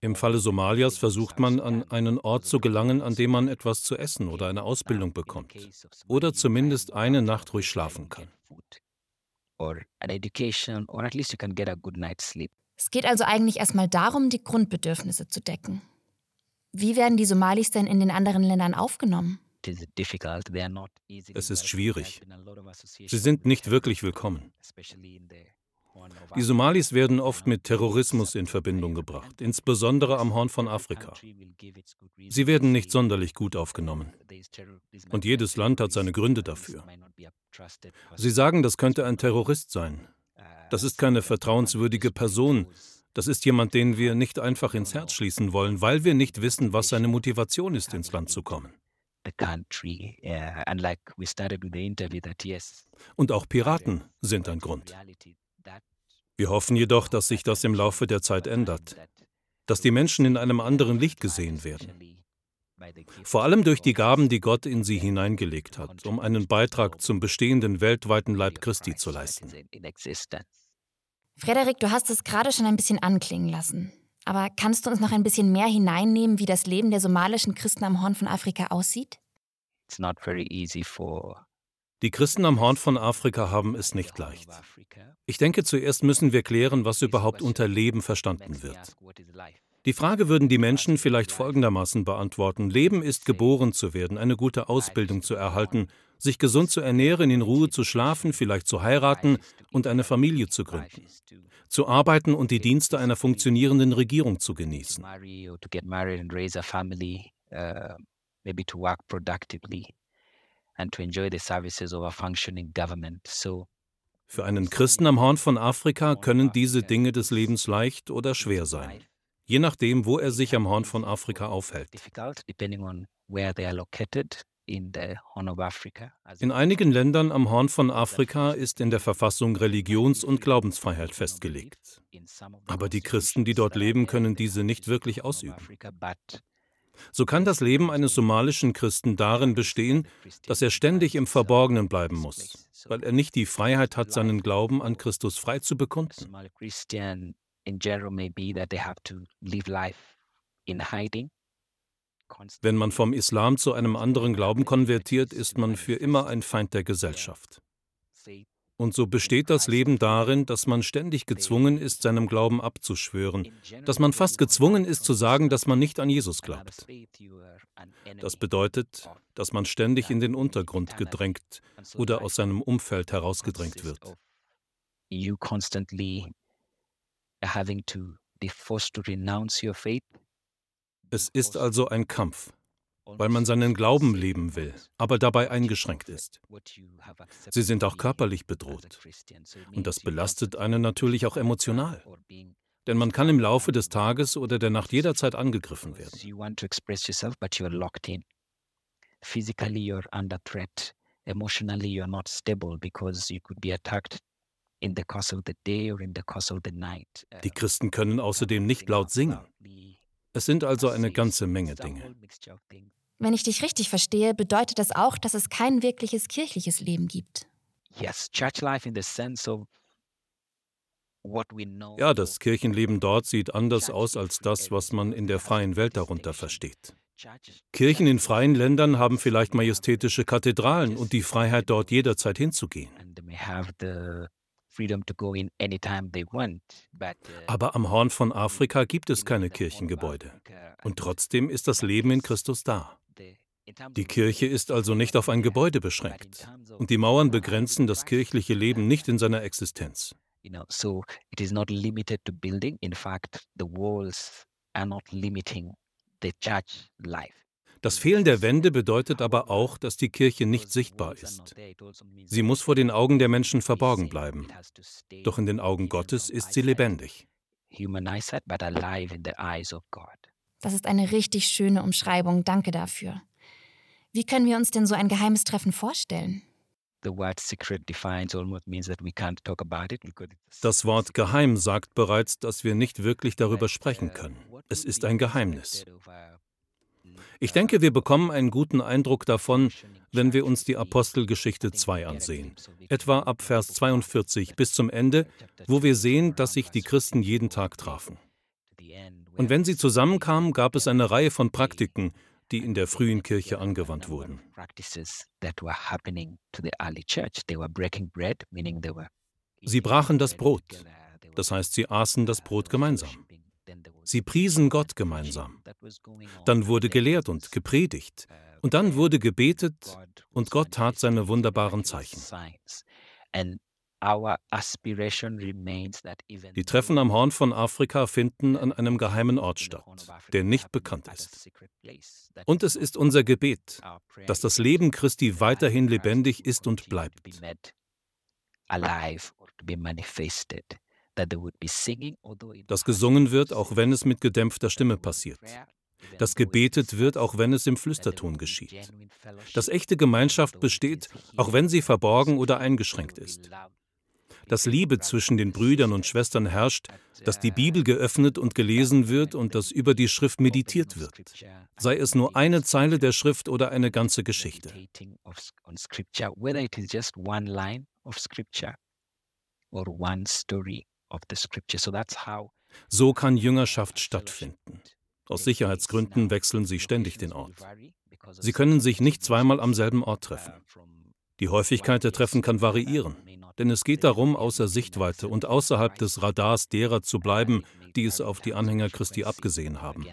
Im 0.00 0.14
Falle 0.14 0.38
Somalias 0.38 0.98
versucht 0.98 1.38
man, 1.40 1.60
an 1.60 1.82
einen 1.90 2.18
Ort 2.18 2.44
zu 2.44 2.60
gelangen, 2.60 3.02
an 3.02 3.14
dem 3.14 3.30
man 3.30 3.48
etwas 3.48 3.82
zu 3.82 3.98
essen 3.98 4.28
oder 4.28 4.46
eine 4.46 4.62
Ausbildung 4.62 5.12
bekommt. 5.12 5.54
Oder 6.06 6.32
zumindest 6.32 6.92
eine 6.92 7.20
Nacht 7.20 7.52
ruhig 7.52 7.68
schlafen 7.68 8.08
kann. 8.08 8.28
Es 12.76 12.90
geht 12.90 13.04
also 13.06 13.24
eigentlich 13.24 13.56
erstmal 13.58 13.88
darum, 13.88 14.30
die 14.30 14.42
Grundbedürfnisse 14.42 15.26
zu 15.28 15.40
decken. 15.40 15.82
Wie 16.72 16.96
werden 16.96 17.16
die 17.16 17.24
Somalis 17.24 17.70
denn 17.70 17.86
in 17.86 17.98
den 17.98 18.10
anderen 18.10 18.42
Ländern 18.42 18.74
aufgenommen? 18.74 19.40
Es 19.66 21.50
ist 21.50 21.68
schwierig. 21.68 22.20
Sie 23.08 23.18
sind 23.18 23.44
nicht 23.46 23.70
wirklich 23.70 24.02
willkommen. 24.02 24.52
Die 26.36 26.42
Somalis 26.42 26.92
werden 26.92 27.20
oft 27.20 27.46
mit 27.46 27.64
Terrorismus 27.64 28.34
in 28.34 28.46
Verbindung 28.46 28.94
gebracht, 28.94 29.40
insbesondere 29.40 30.18
am 30.18 30.34
Horn 30.34 30.48
von 30.48 30.68
Afrika. 30.68 31.14
Sie 32.28 32.46
werden 32.46 32.72
nicht 32.72 32.90
sonderlich 32.90 33.34
gut 33.34 33.56
aufgenommen. 33.56 34.12
Und 35.10 35.24
jedes 35.24 35.56
Land 35.56 35.80
hat 35.80 35.92
seine 35.92 36.12
Gründe 36.12 36.42
dafür. 36.42 36.84
Sie 38.16 38.30
sagen, 38.30 38.62
das 38.62 38.76
könnte 38.76 39.04
ein 39.06 39.16
Terrorist 39.16 39.70
sein. 39.70 40.06
Das 40.70 40.82
ist 40.82 40.98
keine 40.98 41.22
vertrauenswürdige 41.22 42.10
Person. 42.10 42.66
Das 43.14 43.26
ist 43.26 43.44
jemand, 43.44 43.74
den 43.74 43.96
wir 43.96 44.14
nicht 44.14 44.38
einfach 44.38 44.74
ins 44.74 44.94
Herz 44.94 45.12
schließen 45.12 45.52
wollen, 45.52 45.80
weil 45.80 46.04
wir 46.04 46.14
nicht 46.14 46.40
wissen, 46.40 46.72
was 46.72 46.88
seine 46.88 47.08
Motivation 47.08 47.74
ist, 47.74 47.94
ins 47.94 48.12
Land 48.12 48.30
zu 48.30 48.42
kommen. 48.42 48.74
Und 53.16 53.32
auch 53.32 53.48
Piraten 53.48 54.04
sind 54.20 54.48
ein 54.48 54.58
Grund. 54.58 54.94
Wir 56.38 56.50
hoffen 56.50 56.76
jedoch, 56.76 57.08
dass 57.08 57.26
sich 57.26 57.42
das 57.42 57.64
im 57.64 57.74
Laufe 57.74 58.06
der 58.06 58.22
Zeit 58.22 58.46
ändert, 58.46 58.96
dass 59.66 59.80
die 59.80 59.90
Menschen 59.90 60.24
in 60.24 60.36
einem 60.36 60.60
anderen 60.60 61.00
Licht 61.00 61.20
gesehen 61.20 61.64
werden. 61.64 62.24
Vor 63.24 63.42
allem 63.42 63.64
durch 63.64 63.82
die 63.82 63.92
Gaben, 63.92 64.28
die 64.28 64.38
Gott 64.38 64.64
in 64.64 64.84
sie 64.84 64.98
hineingelegt 64.98 65.78
hat, 65.78 66.06
um 66.06 66.20
einen 66.20 66.46
Beitrag 66.46 67.00
zum 67.00 67.18
bestehenden 67.18 67.80
weltweiten 67.80 68.36
Leib 68.36 68.60
Christi 68.60 68.94
zu 68.94 69.10
leisten. 69.10 69.52
Frederik, 71.36 71.80
du 71.80 71.90
hast 71.90 72.08
es 72.08 72.22
gerade 72.22 72.52
schon 72.52 72.66
ein 72.66 72.76
bisschen 72.76 73.00
anklingen 73.00 73.48
lassen. 73.48 73.92
Aber 74.24 74.48
kannst 74.56 74.86
du 74.86 74.90
uns 74.90 75.00
noch 75.00 75.10
ein 75.10 75.24
bisschen 75.24 75.50
mehr 75.50 75.66
hineinnehmen, 75.66 76.38
wie 76.38 76.46
das 76.46 76.66
Leben 76.66 76.92
der 76.92 77.00
somalischen 77.00 77.56
Christen 77.56 77.82
am 77.82 78.00
Horn 78.00 78.14
von 78.14 78.28
Afrika 78.28 78.66
aussieht? 78.68 79.18
Die 82.02 82.10
Christen 82.10 82.44
am 82.44 82.60
Horn 82.60 82.76
von 82.76 82.96
Afrika 82.96 83.50
haben 83.50 83.74
es 83.74 83.94
nicht 83.94 84.16
leicht. 84.18 84.48
Ich 85.28 85.36
denke, 85.36 85.62
zuerst 85.62 86.04
müssen 86.04 86.32
wir 86.32 86.42
klären, 86.42 86.86
was 86.86 87.02
überhaupt 87.02 87.42
unter 87.42 87.68
Leben 87.68 88.00
verstanden 88.00 88.62
wird. 88.62 88.96
Die 89.84 89.92
Frage 89.92 90.26
würden 90.28 90.48
die 90.48 90.56
Menschen 90.56 90.96
vielleicht 90.96 91.32
folgendermaßen 91.32 92.06
beantworten. 92.06 92.70
Leben 92.70 93.02
ist 93.02 93.26
geboren 93.26 93.74
zu 93.74 93.92
werden, 93.92 94.16
eine 94.16 94.36
gute 94.36 94.70
Ausbildung 94.70 95.20
zu 95.20 95.34
erhalten, 95.34 95.88
sich 96.16 96.38
gesund 96.38 96.70
zu 96.70 96.80
ernähren, 96.80 97.30
in 97.30 97.42
Ruhe 97.42 97.68
zu 97.68 97.84
schlafen, 97.84 98.32
vielleicht 98.32 98.66
zu 98.66 98.80
heiraten 98.80 99.36
und 99.70 99.86
eine 99.86 100.02
Familie 100.02 100.48
zu 100.48 100.64
gründen, 100.64 101.06
zu 101.68 101.86
arbeiten 101.86 102.34
und 102.34 102.50
die 102.50 102.60
Dienste 102.60 102.96
einer 102.96 103.16
funktionierenden 103.16 103.92
Regierung 103.92 104.40
zu 104.40 104.54
genießen. 104.54 105.04
Productively 109.08 109.94
and 110.78 110.92
to 110.92 111.02
enjoy 111.02 111.28
the 111.30 111.38
services 111.38 111.92
of 111.92 112.02
a 112.04 112.10
functioning 112.10 112.72
government. 112.72 113.26
So 113.26 113.66
für 114.28 114.44
einen 114.44 114.68
Christen 114.68 115.06
am 115.06 115.18
Horn 115.20 115.38
von 115.38 115.56
Afrika 115.56 116.14
können 116.14 116.52
diese 116.52 116.82
Dinge 116.82 117.12
des 117.12 117.30
Lebens 117.30 117.66
leicht 117.66 118.10
oder 118.10 118.34
schwer 118.34 118.66
sein, 118.66 119.02
je 119.46 119.58
nachdem, 119.58 120.04
wo 120.04 120.18
er 120.18 120.30
sich 120.30 120.54
am 120.54 120.68
Horn 120.68 120.84
von 120.84 121.04
Afrika 121.04 121.46
aufhält. 121.46 121.90
In 126.40 126.52
einigen 126.52 126.92
Ländern 126.92 127.32
am 127.32 127.50
Horn 127.50 127.70
von 127.70 127.90
Afrika 127.90 128.52
ist 128.52 128.80
in 128.80 128.90
der 128.90 129.00
Verfassung 129.00 129.56
Religions- 129.56 130.24
und 130.24 130.42
Glaubensfreiheit 130.42 131.14
festgelegt. 131.14 132.02
Aber 132.66 132.90
die 132.90 133.00
Christen, 133.00 133.46
die 133.46 133.54
dort 133.54 133.76
leben, 133.76 134.06
können 134.06 134.34
diese 134.34 134.62
nicht 134.62 134.86
wirklich 134.86 135.24
ausüben. 135.24 135.56
So 137.12 137.24
kann 137.24 137.44
das 137.44 137.60
Leben 137.60 137.90
eines 137.90 138.14
somalischen 138.14 138.72
Christen 138.72 139.16
darin 139.16 139.54
bestehen, 139.54 140.06
dass 140.46 140.60
er 140.60 140.70
ständig 140.70 141.14
im 141.14 141.26
Verborgenen 141.26 141.88
bleiben 141.88 142.16
muss, 142.16 142.67
weil 142.86 143.02
er 143.02 143.12
nicht 143.12 143.34
die 143.34 143.46
Freiheit 143.46 143.96
hat, 143.96 144.12
seinen 144.12 144.42
Glauben 144.42 144.82
an 144.82 144.96
Christus 144.96 145.38
frei 145.38 145.58
zu 145.58 145.76
bekunden. 145.76 146.14
Wenn 152.62 152.76
man 152.76 152.92
vom 152.92 153.12
Islam 153.12 153.56
zu 153.56 153.72
einem 153.72 153.96
anderen 153.96 154.34
Glauben 154.34 154.64
konvertiert, 154.64 155.32
ist 155.32 155.56
man 155.56 155.76
für 155.76 155.94
immer 155.94 156.26
ein 156.26 156.42
Feind 156.42 156.74
der 156.74 156.84
Gesellschaft. 156.84 157.62
Und 158.80 158.94
so 158.94 159.08
besteht 159.08 159.50
das 159.50 159.66
Leben 159.66 159.98
darin, 159.98 160.46
dass 160.46 160.68
man 160.68 160.84
ständig 160.84 161.26
gezwungen 161.26 161.78
ist, 161.78 162.02
seinem 162.02 162.28
Glauben 162.28 162.60
abzuschwören, 162.60 163.52
dass 163.84 163.98
man 163.98 164.12
fast 164.12 164.38
gezwungen 164.38 164.84
ist 164.84 165.02
zu 165.04 165.14
sagen, 165.14 165.48
dass 165.48 165.66
man 165.66 165.80
nicht 165.80 165.98
an 165.98 166.08
Jesus 166.08 166.42
glaubt. 166.42 166.86
Das 168.20 168.36
bedeutet, 168.36 169.10
dass 169.34 169.52
man 169.52 169.64
ständig 169.64 170.10
in 170.10 170.20
den 170.20 170.36
Untergrund 170.36 170.96
gedrängt 170.96 171.60
oder 171.96 172.22
aus 172.22 172.36
seinem 172.36 172.62
Umfeld 172.62 173.10
herausgedrängt 173.10 173.82
wird. 173.82 174.14
Es 181.10 181.28
ist 181.32 181.56
also 181.56 181.88
ein 181.88 182.06
Kampf 182.06 182.52
weil 183.16 183.28
man 183.28 183.44
seinen 183.44 183.74
Glauben 183.74 184.14
leben 184.14 184.56
will, 184.56 184.74
aber 184.98 185.18
dabei 185.18 185.50
eingeschränkt 185.50 186.08
ist. 186.08 186.40
Sie 187.50 187.62
sind 187.62 187.84
auch 187.84 187.96
körperlich 187.96 188.46
bedroht. 188.46 188.98
Und 189.72 189.86
das 189.86 190.00
belastet 190.00 190.56
einen 190.56 190.82
natürlich 190.82 191.26
auch 191.26 191.36
emotional. 191.36 192.02
Denn 192.86 192.96
man 192.96 193.12
kann 193.12 193.28
im 193.28 193.38
Laufe 193.38 193.72
des 193.72 193.88
Tages 193.88 194.36
oder 194.36 194.58
der 194.58 194.70
Nacht 194.70 194.92
jederzeit 194.92 195.34
angegriffen 195.34 195.98
werden. 195.98 196.18
Physically 199.20 199.80
you're 199.80 200.06
under 200.16 200.38
threat. 200.44 200.94
Emotionally 201.24 201.88
you're 201.88 202.06
not 202.06 202.28
stable 202.28 202.78
because 202.78 203.32
you 203.32 203.40
could 203.42 203.60
be 203.60 203.74
attacked 203.74 204.20
die 204.80 204.94
Christen 207.50 207.90
können 207.90 208.20
außerdem 208.20 208.64
nicht 208.64 208.88
laut 208.88 209.10
singen. 209.10 209.38
Es 210.32 210.46
sind 210.46 210.62
also 210.62 210.90
eine 210.90 211.10
ganze 211.10 211.46
Menge 211.46 211.74
Dinge. 211.74 212.14
Wenn 213.18 213.32
ich 213.32 213.42
dich 213.42 213.62
richtig 213.62 213.88
verstehe, 213.88 214.34
bedeutet 214.34 214.78
das 214.78 214.94
auch, 214.94 215.18
dass 215.18 215.34
es 215.34 215.48
kein 215.48 215.82
wirkliches 215.82 216.28
kirchliches 216.28 216.80
Leben 216.80 217.08
gibt. 217.08 217.48
Ja, 221.98 222.14
das 222.14 222.38
Kirchenleben 222.38 223.00
dort 223.00 223.26
sieht 223.26 223.54
anders 223.54 223.90
aus 223.90 224.16
als 224.16 224.38
das, 224.38 224.70
was 224.70 224.92
man 224.92 225.12
in 225.12 225.26
der 225.26 225.40
freien 225.40 225.76
Welt 225.76 225.96
darunter 225.96 226.32
versteht. 226.32 226.94
Kirchen 227.72 228.06
in 228.06 228.20
freien 228.20 228.54
Ländern 228.54 228.98
haben 228.98 229.18
vielleicht 229.18 229.52
majestätische 229.52 230.24
Kathedralen 230.24 230.96
und 230.96 231.12
die 231.12 231.22
Freiheit, 231.22 231.68
dort 231.68 231.90
jederzeit 231.90 232.38
hinzugehen. 232.38 232.90
Aber 237.48 237.74
am 237.74 237.90
Horn 237.90 238.10
von 238.10 238.32
Afrika 238.32 238.84
gibt 238.84 239.10
es 239.10 239.24
keine 239.24 239.50
Kirchengebäude. 239.50 240.40
Und 240.84 240.96
trotzdem 240.96 241.50
ist 241.50 241.66
das 241.66 241.82
Leben 241.82 242.12
in 242.12 242.22
Christus 242.22 242.62
da. 242.62 242.98
Die 243.90 244.04
Kirche 244.04 244.46
ist 244.46 244.70
also 244.70 244.94
nicht 244.94 245.16
auf 245.16 245.28
ein 245.28 245.42
Gebäude 245.42 245.80
beschränkt 245.80 246.48
und 246.78 246.90
die 246.90 246.98
Mauern 246.98 247.30
begrenzen 247.30 247.86
das 247.86 248.04
kirchliche 248.04 248.54
Leben 248.54 248.86
nicht 248.86 249.08
in 249.08 249.18
seiner 249.18 249.42
Existenz. 249.42 250.14
Das 257.80 257.98
Fehlen 257.98 258.24
der 258.24 258.42
Wände 258.42 258.70
bedeutet 258.70 259.22
aber 259.22 259.50
auch, 259.50 259.78
dass 259.78 259.96
die 259.96 260.08
Kirche 260.08 260.46
nicht 260.46 260.72
sichtbar 260.72 261.14
ist. 261.14 261.54
Sie 262.26 262.42
muss 262.42 262.62
vor 262.62 262.74
den 262.74 262.90
Augen 262.90 263.18
der 263.18 263.28
Menschen 263.28 263.62
verborgen 263.62 264.08
bleiben. 264.08 264.48
Doch 265.22 265.38
in 265.38 265.46
den 265.46 265.60
Augen 265.60 265.88
Gottes 265.88 266.28
ist 266.28 266.52
sie 266.52 266.62
lebendig. 266.62 267.28
Das 270.60 270.72
ist 270.72 270.86
eine 270.86 271.12
richtig 271.12 271.46
schöne 271.46 271.82
Umschreibung. 271.82 272.42
Danke 272.42 272.70
dafür. 272.72 273.22
Wie 274.12 274.24
können 274.24 274.46
wir 274.46 274.56
uns 274.56 274.70
denn 274.70 274.86
so 274.86 274.94
ein 274.94 275.08
geheimes 275.08 275.44
Treffen 275.44 275.72
vorstellen? 275.72 276.42
Das 280.60 280.84
Wort 280.84 281.14
geheim 281.14 281.56
sagt 281.56 281.94
bereits, 281.94 282.38
dass 282.38 282.64
wir 282.64 282.74
nicht 282.74 283.02
wirklich 283.02 283.36
darüber 283.36 283.68
sprechen 283.68 284.12
können. 284.12 284.36
Es 284.68 284.84
ist 284.84 285.04
ein 285.04 285.18
Geheimnis. 285.18 285.84
Ich 287.40 287.52
denke, 287.52 287.80
wir 287.80 287.92
bekommen 287.92 288.32
einen 288.32 288.50
guten 288.50 288.80
Eindruck 288.80 289.24
davon, 289.24 289.70
wenn 290.12 290.32
wir 290.32 290.44
uns 290.44 290.64
die 290.64 290.76
Apostelgeschichte 290.76 291.70
2 291.70 292.06
ansehen, 292.06 292.56
etwa 292.88 293.20
ab 293.20 293.42
Vers 293.42 293.68
42 293.68 294.56
bis 294.56 294.72
zum 294.72 294.90
Ende, 294.90 295.26
wo 295.68 295.84
wir 295.84 295.94
sehen, 295.94 296.34
dass 296.34 296.54
sich 296.54 296.70
die 296.70 296.82
Christen 296.82 297.22
jeden 297.22 297.48
Tag 297.48 297.78
trafen. 297.78 298.18
Und 299.36 299.50
wenn 299.50 299.64
sie 299.64 299.76
zusammenkamen, 299.76 300.52
gab 300.52 300.74
es 300.74 300.88
eine 300.88 301.12
Reihe 301.12 301.30
von 301.30 301.50
Praktiken, 301.50 302.12
die 302.52 302.58
in 302.58 302.74
der 302.74 302.86
frühen 302.86 303.22
Kirche 303.22 303.58
angewandt 303.58 304.08
wurden. 304.08 304.40
Sie 309.62 309.80
brachen 309.80 310.18
das 310.18 310.34
Brot, 310.34 310.84
das 311.34 311.50
heißt, 311.50 311.72
sie 311.72 311.88
aßen 311.88 312.26
das 312.26 312.40
Brot 312.40 312.70
gemeinsam. 312.70 313.26
Sie 314.04 314.22
priesen 314.22 314.70
Gott 314.70 314.96
gemeinsam. 314.96 315.62
Dann 316.46 316.66
wurde 316.66 316.88
gelehrt 316.88 317.28
und 317.28 317.52
gepredigt. 317.52 318.26
Und 318.62 318.74
dann 318.74 318.94
wurde 318.94 319.18
gebetet 319.18 319.96
und 320.30 320.50
Gott 320.50 320.72
tat 320.72 320.98
seine 320.98 321.28
wunderbaren 321.28 321.84
Zeichen. 321.84 322.20
Die 326.56 326.64
Treffen 326.64 326.98
am 326.98 327.12
Horn 327.12 327.30
von 327.32 327.52
Afrika 327.52 328.06
finden 328.06 328.56
an 328.56 328.72
einem 328.72 328.96
geheimen 328.96 329.38
Ort 329.38 329.58
statt, 329.60 329.84
der 330.32 330.44
nicht 330.44 330.70
bekannt 330.70 331.08
ist. 331.08 331.50
Und 332.46 332.62
es 332.62 332.76
ist 332.76 332.96
unser 332.96 333.24
Gebet, 333.24 333.80
dass 334.26 334.40
das 334.40 334.58
Leben 334.58 334.90
Christi 334.92 335.40
weiterhin 335.40 335.88
lebendig 335.88 336.46
ist 336.46 336.66
und 336.66 336.88
bleibt. 336.88 337.20
Dass 342.66 342.84
gesungen 342.84 343.30
wird, 343.32 343.52
auch 343.52 343.76
wenn 343.76 343.92
es 343.92 344.04
mit 344.04 344.20
gedämpfter 344.20 344.70
Stimme 344.70 344.96
passiert. 344.96 345.40
Dass 346.18 346.36
gebetet 346.36 346.98
wird, 346.98 347.16
auch 347.16 347.38
wenn 347.38 347.52
es 347.52 347.66
im 347.66 347.76
Flüsterton 347.76 348.38
geschieht. 348.38 348.92
Dass 349.54 349.68
echte 349.68 349.96
Gemeinschaft 349.96 350.60
besteht, 350.60 351.08
auch 351.36 351.52
wenn 351.52 351.68
sie 351.68 351.82
verborgen 351.82 352.38
oder 352.38 352.58
eingeschränkt 352.58 353.18
ist 353.18 353.50
dass 354.48 354.66
Liebe 354.66 354.98
zwischen 354.98 355.36
den 355.36 355.52
Brüdern 355.52 355.92
und 355.92 356.06
Schwestern 356.06 356.46
herrscht, 356.46 356.88
dass 357.24 357.38
die 357.38 357.50
Bibel 357.50 357.84
geöffnet 357.84 358.38
und 358.38 358.54
gelesen 358.54 359.08
wird 359.08 359.34
und 359.34 359.54
dass 359.54 359.70
über 359.70 359.94
die 359.94 360.08
Schrift 360.08 360.40
meditiert 360.40 360.98
wird, 360.98 361.20
sei 361.78 361.96
es 361.96 362.14
nur 362.14 362.36
eine 362.36 362.62
Zeile 362.62 362.98
der 362.98 363.12
Schrift 363.12 363.48
oder 363.48 363.70
eine 363.70 363.90
ganze 363.90 364.24
Geschichte. 364.24 364.72
So 372.88 373.12
kann 373.12 373.36
Jüngerschaft 373.36 373.98
stattfinden. 373.98 374.82
Aus 375.26 375.44
Sicherheitsgründen 375.44 376.30
wechseln 376.30 376.64
sie 376.64 376.80
ständig 376.80 377.18
den 377.18 377.32
Ort. 377.32 377.54
Sie 378.40 378.52
können 378.52 378.80
sich 378.80 379.00
nicht 379.00 379.22
zweimal 379.22 379.60
am 379.60 379.74
selben 379.74 380.02
Ort 380.02 380.24
treffen. 380.24 380.52
Die 381.40 381.48
Häufigkeit 381.48 382.02
der 382.02 382.12
Treffen 382.12 382.42
kann 382.42 382.60
variieren 382.60 383.16
denn 383.58 383.70
es 383.70 383.84
geht 383.84 384.04
darum, 384.04 384.36
außer 384.36 384.68
Sichtweite 384.68 385.28
und 385.28 385.44
außerhalb 385.44 385.94
des 385.96 386.22
Radars 386.22 386.68
derer 386.68 387.02
zu 387.02 387.18
bleiben, 387.18 387.64
die 387.96 388.04
es 388.04 388.20
auf 388.20 388.40
die 388.40 388.54
Anhänger 388.54 388.88
Christi 388.88 389.24
abgesehen 389.24 389.82
haben. 389.82 390.06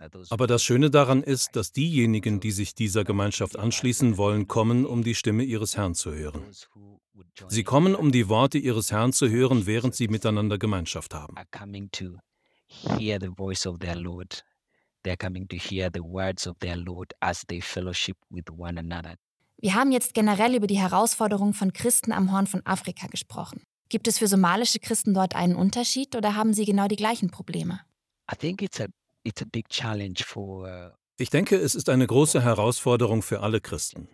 Uh, 0.00 0.06
uh, 0.16 0.24
Aber 0.30 0.46
das 0.46 0.64
Schöne 0.64 0.90
daran 0.90 1.22
ist, 1.22 1.54
dass 1.54 1.72
diejenigen, 1.72 2.40
die 2.40 2.50
sich 2.50 2.74
dieser 2.74 3.04
Gemeinschaft 3.04 3.58
anschließen 3.58 4.16
wollen, 4.16 4.48
kommen, 4.48 4.84
um 4.86 5.04
die 5.04 5.14
Stimme 5.14 5.44
ihres 5.44 5.76
Herrn 5.76 5.94
zu 5.94 6.12
hören. 6.12 6.42
Sie 7.48 7.62
kommen, 7.62 7.94
um 7.94 8.10
die 8.10 8.28
Worte 8.28 8.58
ihres 8.58 8.90
Herrn 8.90 9.12
zu 9.12 9.28
hören, 9.28 9.66
während 9.66 9.94
sie 9.94 10.08
miteinander 10.08 10.58
Gemeinschaft 10.58 11.14
haben. 11.14 11.36
They're 15.04 15.16
coming 15.16 15.48
to 15.48 15.56
hear 15.56 15.90
the 15.92 16.02
words 16.02 16.46
of 16.46 16.56
their 16.60 16.76
Lord 16.76 17.12
as 17.20 17.44
they 17.48 17.60
fellowship 17.60 18.16
with 18.30 18.44
one 18.56 18.78
another. 18.78 19.16
Wir 19.58 19.74
haben 19.74 19.92
jetzt 19.92 20.14
generell 20.14 20.54
über 20.56 20.66
die 20.66 20.78
Herausforderungen 20.78 21.54
von 21.54 21.72
Christen 21.72 22.12
am 22.12 22.32
Horn 22.32 22.46
von 22.46 22.66
Afrika 22.66 23.06
gesprochen. 23.06 23.62
Gibt 23.88 24.08
es 24.08 24.18
für 24.18 24.26
somalische 24.26 24.80
Christen 24.80 25.14
dort 25.14 25.36
einen 25.36 25.54
Unterschied 25.54 26.16
oder 26.16 26.34
haben 26.34 26.54
sie 26.54 26.64
genau 26.64 26.88
die 26.88 26.96
gleichen 26.96 27.30
Probleme? 27.30 27.80
Ich 31.18 31.30
denke, 31.30 31.56
es 31.56 31.74
ist 31.74 31.88
eine 31.88 32.06
große 32.06 32.42
Herausforderung 32.42 33.22
für 33.22 33.40
alle 33.40 33.60
Christen. 33.60 34.08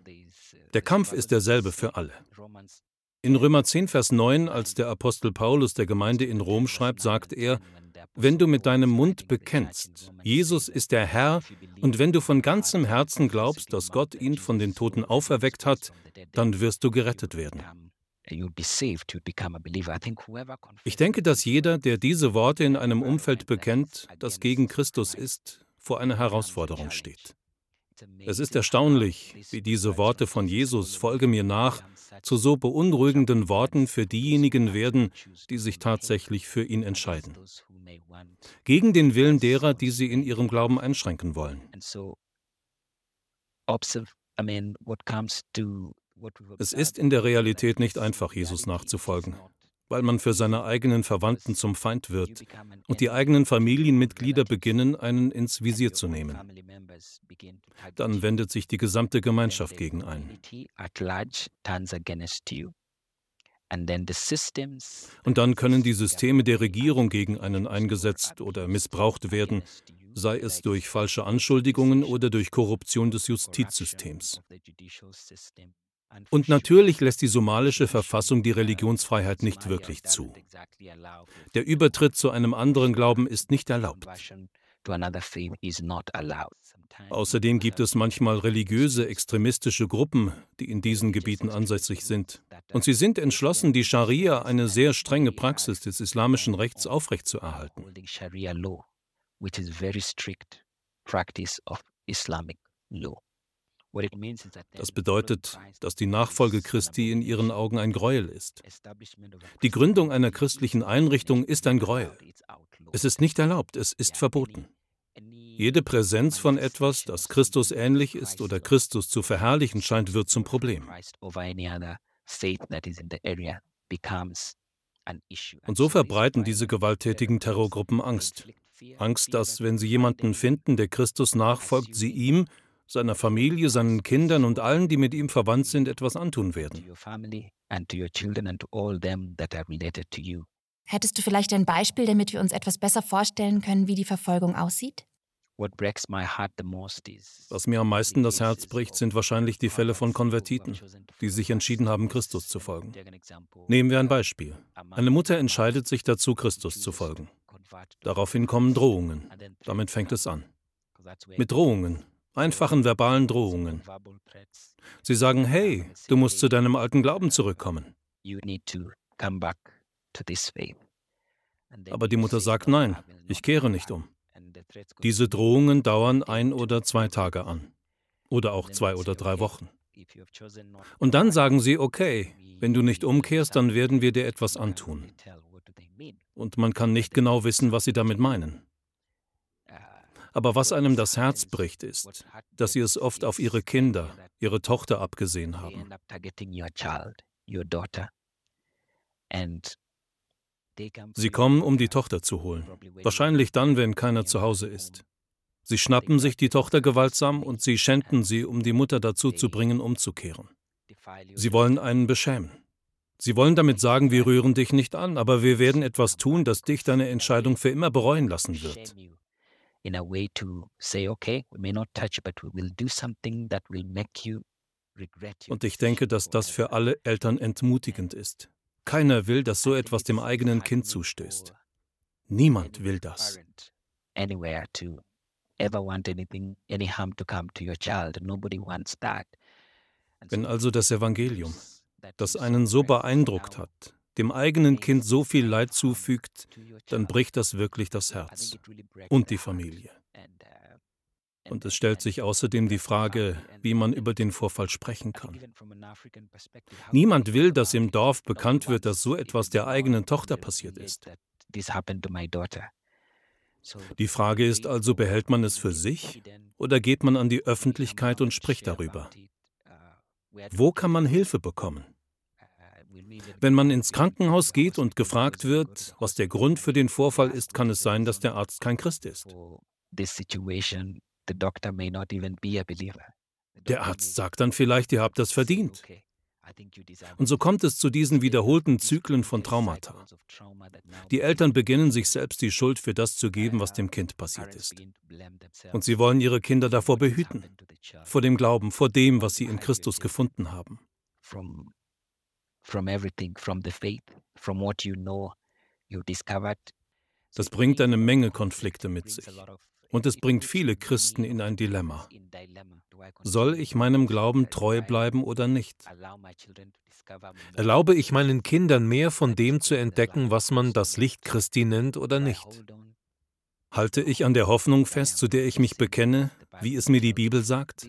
Der 0.75 0.83
Kampf 0.83 1.13
ist 1.13 1.31
derselbe 1.31 1.73
für 1.73 1.95
alle. 1.97 2.13
In 3.23 3.37
Römer 3.37 3.65
10, 3.65 3.89
Vers 3.89 4.13
9, 4.13 4.49
als 4.49 4.75
der 4.75 4.89
Apostel 4.89 5.33
Paulus 5.33 5.75
der 5.75 5.87
Gemeinde 5.87 6.25
in 6.25 6.41
Rom 6.41 6.69
schreibt, 6.69 7.01
sagt 7.01 7.33
er, 7.33 7.59
wenn 8.15 8.39
du 8.39 8.47
mit 8.47 8.67
deinem 8.67 8.91
Mund 8.91 9.29
bekennst, 9.29 10.13
Jesus 10.23 10.69
ist 10.69 10.93
der 10.93 11.07
Herr, 11.07 11.41
und 11.81 11.99
wenn 11.99 12.13
du 12.13 12.21
von 12.21 12.43
ganzem 12.43 12.85
Herzen 12.85 13.29
glaubst, 13.29 13.73
dass 13.73 13.91
Gott 13.91 14.15
ihn 14.15 14.39
von 14.39 14.59
den 14.59 14.75
Toten 14.75 15.05
auferweckt 15.05 15.67
hat, 15.67 15.93
dann 16.33 16.61
wirst 16.61 16.85
du 16.85 16.91
gerettet 16.91 17.37
werden. 17.37 17.63
Ich 20.85 20.97
denke, 20.97 21.23
dass 21.23 21.45
jeder, 21.45 21.79
der 21.79 21.97
diese 21.97 22.35
Worte 22.35 22.65
in 22.65 22.77
einem 22.77 23.03
Umfeld 23.03 23.47
bekennt, 23.47 24.07
das 24.19 24.41
gegen 24.41 24.69
Christus 24.69 25.15
ist, 25.15 25.65
vor 25.79 26.01
einer 26.01 26.19
Herausforderung 26.19 26.91
steht. 26.91 27.35
Es 28.27 28.39
ist 28.39 28.55
erstaunlich, 28.55 29.35
wie 29.51 29.63
diese 29.63 29.97
Worte 29.97 30.27
von 30.27 30.47
Jesus, 30.47 30.95
folge 30.95 31.27
mir 31.27 31.45
nach, 31.45 31.83
zu 32.23 32.37
so 32.37 32.57
beunruhigenden 32.57 33.49
Worten 33.49 33.87
für 33.87 34.07
diejenigen 34.07 34.73
werden, 34.75 35.11
die 35.51 35.59
sich 35.59 35.79
tatsächlich 35.79 36.47
für 36.47 36.65
ihn 36.65 36.83
entscheiden. 36.83 37.37
Gegen 38.65 38.93
den 38.93 39.15
Willen 39.15 39.41
derer, 39.41 39.75
die 39.75 39.91
sie 39.91 40.11
in 40.11 40.23
ihrem 40.23 40.49
Glauben 40.49 40.79
einschränken 40.79 41.35
wollen. 41.35 41.63
Es 46.59 46.73
ist 46.73 46.99
in 46.99 47.11
der 47.11 47.25
Realität 47.25 47.79
nicht 47.79 47.99
einfach, 47.99 48.33
Jesus 48.33 48.67
nachzufolgen 48.67 49.37
weil 49.89 50.03
man 50.03 50.19
für 50.19 50.35
seine 50.35 50.65
eigenen 50.65 51.05
Verwandten 51.05 51.55
zum 51.55 51.75
Feind 51.75 52.11
wird 52.11 52.45
und 52.87 53.01
die 53.01 53.11
eigenen 53.11 53.47
Familienmitglieder 53.47 54.45
beginnen, 54.45 54.97
einen 54.97 55.31
ins 55.31 55.63
Visier 55.63 55.93
zu 55.93 56.09
nehmen. 56.09 56.39
Dann 57.95 58.23
wendet 58.23 58.51
sich 58.51 58.69
die 58.69 58.77
gesamte 58.77 59.21
Gemeinschaft 59.21 59.77
gegen 59.77 60.05
einen. 60.05 60.39
Und 65.25 65.39
dann 65.39 65.55
können 65.55 65.83
die 65.83 65.93
Systeme 65.93 66.45
der 66.45 66.61
Regierung 66.61 67.09
gegen 67.11 67.39
einen 67.39 67.67
eingesetzt 67.67 68.41
oder 68.41 68.67
missbraucht 68.67 69.31
werden, 69.31 69.63
sei 70.15 70.39
es 70.39 70.63
durch 70.63 70.89
falsche 70.89 71.25
Anschuldigungen 71.25 72.03
oder 72.03 72.31
durch 72.31 72.51
Korruption 72.51 73.11
des 73.11 73.29
Justizsystems. 73.29 74.41
Und 76.31 76.49
natürlich 76.49 77.01
lässt 77.01 77.23
die 77.23 77.27
somalische 77.27 77.87
Verfassung 77.87 78.43
die 78.43 78.51
Religionsfreiheit 78.51 79.43
nicht 79.43 79.69
wirklich 79.69 80.03
zu. 80.03 80.33
Der 81.55 81.67
Übertritt 81.67 82.17
zu 82.17 82.31
einem 82.31 82.55
anderen 82.55 82.93
Glauben 82.93 83.27
ist 83.27 83.51
nicht 83.51 83.71
erlaubt. 83.71 84.07
Außerdem 87.11 87.59
gibt 87.59 87.81
es 87.81 87.95
manchmal 87.95 88.39
religiöse, 88.39 89.07
extremistische 89.09 89.87
Gruppen, 89.87 90.33
die 90.59 90.71
in 90.71 90.81
diesen 90.81 91.13
Gebieten 91.13 91.51
ansässig 91.51 92.05
sind. 92.05 92.43
Und 92.73 92.85
sie 92.85 92.95
sind 92.95 93.19
entschlossen, 93.19 93.73
die 93.73 93.85
Scharia, 93.85 94.43
eine 94.43 94.69
sehr 94.69 94.93
strenge 94.95 95.33
Praxis 95.33 95.81
des 95.81 96.01
islamischen 96.01 96.55
Rechts, 96.55 96.87
aufrechtzuerhalten. 96.87 97.85
Das 104.73 104.93
bedeutet, 104.93 105.59
dass 105.81 105.95
die 105.95 106.07
Nachfolge 106.07 106.63
Christi 106.63 107.11
in 107.11 107.23
ihren 107.23 107.51
Augen 107.51 107.79
ein 107.79 107.93
Gräuel 107.93 108.29
ist. 108.29 108.63
Die 109.63 109.71
Gründung 109.71 110.13
einer 110.13 110.31
christlichen 110.31 110.83
Einrichtung 110.83 111.45
ist 111.45 111.67
ein 111.67 111.79
Gräuel. 111.79 112.17
Es 112.93 113.05
ist 113.05 113.21
nicht 113.21 113.39
erlaubt, 113.39 113.77
es 113.77 113.93
ist 113.93 114.17
verboten. 114.17 114.69
Jede 115.21 115.83
Präsenz 115.83 116.39
von 116.39 116.59
etwas, 116.59 117.05
das 117.05 117.29
Christus 117.29 117.73
ähnlich 117.73 118.15
ist 118.15 118.41
oder 118.41 118.61
Christus 118.61 119.09
zu 119.09 119.23
verherrlichen 119.23 119.83
scheint, 119.83 120.13
wird 120.13 120.29
zum 120.29 120.45
Problem. 120.45 120.89
Und 125.67 125.77
so 125.77 125.89
verbreiten 125.89 126.45
diese 126.45 126.67
gewalttätigen 126.67 127.41
Terrorgruppen 127.41 128.01
Angst. 128.01 128.47
Angst, 128.99 129.35
dass, 129.35 129.61
wenn 129.61 129.79
sie 129.79 129.89
jemanden 129.89 130.35
finden, 130.35 130.77
der 130.77 130.89
Christus 130.89 131.35
nachfolgt, 131.35 131.95
sie 131.97 132.13
ihm 132.13 132.45
seiner 132.89 133.15
Familie, 133.15 133.69
seinen 133.69 134.03
Kindern 134.03 134.45
und 134.45 134.59
allen, 134.59 134.89
die 134.89 134.97
mit 134.97 135.15
ihm 135.15 135.29
verwandt 135.29 135.67
sind, 135.67 135.89
etwas 135.89 136.17
antun 136.17 136.55
werden. 136.55 136.85
Hättest 140.91 141.19
du 141.19 141.23
vielleicht 141.23 141.53
ein 141.53 141.67
Beispiel, 141.67 142.07
damit 142.07 142.33
wir 142.33 142.41
uns 142.41 142.53
etwas 142.53 142.79
besser 142.79 143.03
vorstellen 143.03 143.61
können, 143.61 143.87
wie 143.87 143.95
die 143.95 144.07
Verfolgung 144.07 144.57
aussieht? 144.57 145.05
Was 145.59 147.67
mir 147.67 147.81
am 147.81 147.89
meisten 147.89 148.23
das 148.23 148.41
Herz 148.41 148.67
bricht, 148.67 148.95
sind 148.95 149.15
wahrscheinlich 149.15 149.59
die 149.59 149.69
Fälle 149.69 149.95
von 149.95 150.13
Konvertiten, 150.13 150.79
die 151.21 151.29
sich 151.29 151.51
entschieden 151.51 151.89
haben, 151.89 152.09
Christus 152.09 152.49
zu 152.49 152.61
folgen. 152.61 152.93
Nehmen 153.67 153.91
wir 153.91 153.99
ein 153.99 154.09
Beispiel. 154.09 154.57
Eine 154.93 155.11
Mutter 155.11 155.37
entscheidet 155.37 155.89
sich 155.89 156.05
dazu, 156.05 156.35
Christus 156.35 156.81
zu 156.81 156.93
folgen. 156.93 157.29
Daraufhin 158.01 158.47
kommen 158.47 158.73
Drohungen. 158.73 159.31
Damit 159.65 159.91
fängt 159.91 160.13
es 160.13 160.27
an. 160.27 160.45
Mit 161.37 161.51
Drohungen, 161.51 162.05
einfachen 162.39 162.85
verbalen 162.85 163.27
Drohungen. 163.27 163.83
Sie 165.03 165.15
sagen, 165.15 165.45
hey, 165.45 165.91
du 166.09 166.17
musst 166.17 166.39
zu 166.39 166.49
deinem 166.49 166.77
alten 166.77 167.03
Glauben 167.03 167.31
zurückkommen. 167.31 167.95
Aber 171.91 172.09
die 172.09 172.17
Mutter 172.17 172.41
sagt, 172.41 172.69
nein, 172.69 172.97
ich 173.29 173.43
kehre 173.43 173.71
nicht 173.71 173.91
um. 173.91 174.09
Diese 175.03 175.29
Drohungen 175.29 175.83
dauern 175.83 176.23
ein 176.23 176.53
oder 176.53 176.83
zwei 176.83 177.09
Tage 177.09 177.45
an. 177.45 177.73
Oder 178.31 178.53
auch 178.53 178.71
zwei 178.71 178.95
oder 178.95 179.15
drei 179.15 179.39
Wochen. 179.39 179.69
Und 180.99 181.15
dann 181.15 181.33
sagen 181.33 181.61
sie, 181.61 181.79
okay, 181.79 182.35
wenn 182.61 182.75
du 182.75 182.83
nicht 182.83 183.05
umkehrst, 183.05 183.57
dann 183.57 183.75
werden 183.75 184.01
wir 184.03 184.13
dir 184.13 184.27
etwas 184.27 184.57
antun. 184.57 185.13
Und 186.35 186.57
man 186.57 186.73
kann 186.75 186.93
nicht 186.93 187.15
genau 187.15 187.45
wissen, 187.45 187.73
was 187.73 187.85
sie 187.85 187.93
damit 187.93 188.19
meinen. 188.19 188.68
Aber 190.39 190.55
was 190.55 190.73
einem 190.73 190.95
das 190.95 191.17
Herz 191.17 191.47
bricht, 191.47 191.83
ist, 191.83 192.25
dass 192.53 192.73
sie 192.73 192.79
es 192.79 192.97
oft 192.97 193.25
auf 193.25 193.41
ihre 193.41 193.61
Kinder, 193.61 194.17
ihre 194.39 194.63
Tochter 194.63 195.01
abgesehen 195.01 195.61
haben. 195.61 195.93
Sie 201.17 201.31
kommen, 201.31 201.61
um 201.61 201.77
die 201.77 201.89
Tochter 201.89 202.23
zu 202.23 202.43
holen. 202.45 202.69
Wahrscheinlich 203.03 203.51
dann, 203.51 203.77
wenn 203.77 203.97
keiner 203.97 204.27
zu 204.27 204.41
Hause 204.41 204.69
ist. 204.69 205.03
Sie 205.65 205.77
schnappen 205.77 206.21
sich 206.21 206.37
die 206.37 206.51
Tochter 206.51 206.81
gewaltsam 206.81 207.43
und 207.43 207.61
sie 207.61 207.77
schänden 207.77 208.23
sie, 208.23 208.45
um 208.45 208.63
die 208.63 208.73
Mutter 208.73 209.01
dazu 209.01 209.33
zu 209.33 209.51
bringen, 209.51 209.81
umzukehren. 209.81 210.51
Sie 211.35 211.53
wollen 211.53 211.81
einen 211.81 212.07
beschämen. 212.07 212.53
Sie 213.19 213.35
wollen 213.35 213.57
damit 213.57 213.81
sagen, 213.81 214.13
wir 214.13 214.25
rühren 214.25 214.55
dich 214.55 214.73
nicht 214.73 214.95
an, 214.95 215.19
aber 215.19 215.43
wir 215.43 215.59
werden 215.59 215.83
etwas 215.83 216.17
tun, 216.17 216.45
das 216.45 216.63
dich 216.63 216.85
deine 216.85 217.09
Entscheidung 217.09 217.57
für 217.57 217.71
immer 217.71 217.91
bereuen 217.91 218.29
lassen 218.29 218.63
wird. 218.63 218.95
Und 225.49 225.65
ich 225.65 225.79
denke, 225.79 226.09
dass 226.09 226.29
das 226.29 226.51
für 226.51 226.73
alle 226.73 226.99
Eltern 227.05 227.39
entmutigend 227.39 228.15
ist. 228.15 228.51
Keiner 228.85 229.27
will, 229.27 229.45
dass 229.45 229.63
so 229.63 229.75
etwas 229.75 230.03
dem 230.03 230.19
eigenen 230.19 230.65
Kind 230.65 230.87
zustößt. 230.87 231.55
Niemand 232.29 232.83
will 232.85 232.99
das. 232.99 233.39
Wenn 240.29 240.47
also 240.47 240.71
das 240.71 240.91
Evangelium, 240.91 241.55
das 242.17 242.37
einen 242.37 242.67
so 242.67 242.83
beeindruckt 242.83 243.59
hat, 243.59 243.98
dem 244.19 244.33
eigenen 244.33 244.81
Kind 244.81 245.05
so 245.05 245.25
viel 245.25 245.47
Leid 245.47 245.73
zufügt, 245.73 246.49
dann 246.89 247.07
bricht 247.07 247.37
das 247.37 247.55
wirklich 247.55 247.89
das 247.89 248.15
Herz 248.15 248.59
und 249.09 249.31
die 249.31 249.39
Familie. 249.39 249.91
Und 251.51 251.65
es 251.65 251.75
stellt 251.75 252.03
sich 252.03 252.21
außerdem 252.21 252.69
die 252.69 252.79
Frage, 252.79 253.43
wie 253.63 253.75
man 253.75 253.93
über 253.93 254.13
den 254.13 254.33
Vorfall 254.33 254.69
sprechen 254.69 255.13
kann. 255.13 255.39
Niemand 256.93 257.33
will, 257.33 257.53
dass 257.53 257.75
im 257.75 257.91
Dorf 257.91 258.23
bekannt 258.23 258.69
wird, 258.69 258.85
dass 258.85 259.03
so 259.03 259.17
etwas 259.17 259.49
der 259.49 259.67
eigenen 259.67 260.05
Tochter 260.05 260.37
passiert 260.37 260.77
ist. 260.77 261.09
Die 263.99 264.09
Frage 264.09 264.47
ist 264.47 264.67
also, 264.67 264.95
behält 264.95 265.31
man 265.31 265.45
es 265.45 265.59
für 265.59 265.73
sich 265.73 266.23
oder 266.59 266.81
geht 266.81 267.03
man 267.03 267.17
an 267.17 267.29
die 267.29 267.45
Öffentlichkeit 267.45 268.21
und 268.21 268.33
spricht 268.33 268.67
darüber? 268.67 269.11
Wo 270.53 270.73
kann 270.73 270.91
man 270.91 271.07
Hilfe 271.07 271.39
bekommen? 271.39 271.85
Wenn 273.41 273.55
man 273.55 273.71
ins 273.71 273.93
Krankenhaus 273.93 274.53
geht 274.53 274.79
und 274.79 274.97
gefragt 274.97 275.45
wird, 275.45 275.95
was 275.99 276.15
der 276.15 276.29
Grund 276.29 276.59
für 276.59 276.73
den 276.73 276.89
Vorfall 276.89 277.31
ist, 277.31 277.55
kann 277.55 277.71
es 277.71 277.81
sein, 277.81 278.05
dass 278.05 278.21
der 278.21 278.35
Arzt 278.35 278.61
kein 278.61 278.77
Christ 278.77 279.07
ist. 279.07 279.35
Der 283.67 283.83
Arzt 283.85 284.15
sagt 284.15 284.41
dann 284.41 284.53
vielleicht, 284.53 284.93
ihr 284.93 285.03
habt 285.03 285.19
das 285.19 285.33
verdient. 285.33 285.83
Und 287.17 287.27
so 287.27 287.39
kommt 287.39 287.65
es 287.65 287.77
zu 287.77 287.91
diesen 287.91 288.23
wiederholten 288.23 288.79
Zyklen 288.79 289.25
von 289.25 289.43
Traumata. 289.43 290.07
Die 291.11 291.21
Eltern 291.21 291.53
beginnen 291.53 291.93
sich 291.93 292.09
selbst 292.09 292.41
die 292.43 292.51
Schuld 292.51 292.79
für 292.79 292.95
das 292.95 293.17
zu 293.17 293.31
geben, 293.31 293.61
was 293.61 293.73
dem 293.73 293.91
Kind 293.91 294.17
passiert 294.17 294.55
ist. 294.55 294.75
Und 295.73 295.85
sie 295.85 295.99
wollen 295.99 296.21
ihre 296.21 296.41
Kinder 296.41 296.69
davor 296.69 296.99
behüten, 296.99 297.45
vor 298.05 298.23
dem 298.23 298.37
Glauben, 298.37 298.73
vor 298.73 298.89
dem, 298.89 299.21
was 299.23 299.35
sie 299.35 299.45
in 299.45 299.61
Christus 299.61 300.01
gefunden 300.01 300.53
haben. 300.53 300.81
Das 307.35 307.51
bringt 307.51 307.81
eine 307.81 307.97
Menge 307.97 308.31
Konflikte 308.31 308.89
mit 308.89 309.11
sich. 309.11 309.27
Und 309.91 310.07
es 310.07 310.17
bringt 310.17 310.45
viele 310.45 310.77
Christen 310.77 311.25
in 311.25 311.41
ein 311.41 311.57
Dilemma. 311.57 312.09
Soll 313.23 313.59
ich 313.59 313.75
meinem 313.75 314.07
Glauben 314.07 314.51
treu 314.51 314.83
bleiben 314.83 315.25
oder 315.25 315.49
nicht? 315.49 315.77
Erlaube 317.55 317.95
ich 317.95 318.13
meinen 318.13 318.43
Kindern 318.43 318.87
mehr 318.87 319.11
von 319.11 319.35
dem 319.35 319.61
zu 319.61 319.75
entdecken, 319.75 320.31
was 320.31 320.51
man 320.51 320.73
das 320.73 320.97
Licht 320.99 321.23
Christi 321.23 321.65
nennt 321.65 321.97
oder 321.97 322.21
nicht? 322.21 322.65
Halte 323.71 324.03
ich 324.03 324.25
an 324.25 324.35
der 324.35 324.47
Hoffnung 324.47 324.85
fest, 324.85 325.19
zu 325.19 325.29
der 325.29 325.47
ich 325.47 325.59
mich 325.59 325.77
bekenne, 325.77 326.31
wie 326.61 326.77
es 326.77 326.89
mir 326.89 327.01
die 327.01 327.15
Bibel 327.15 327.43
sagt? 327.43 327.87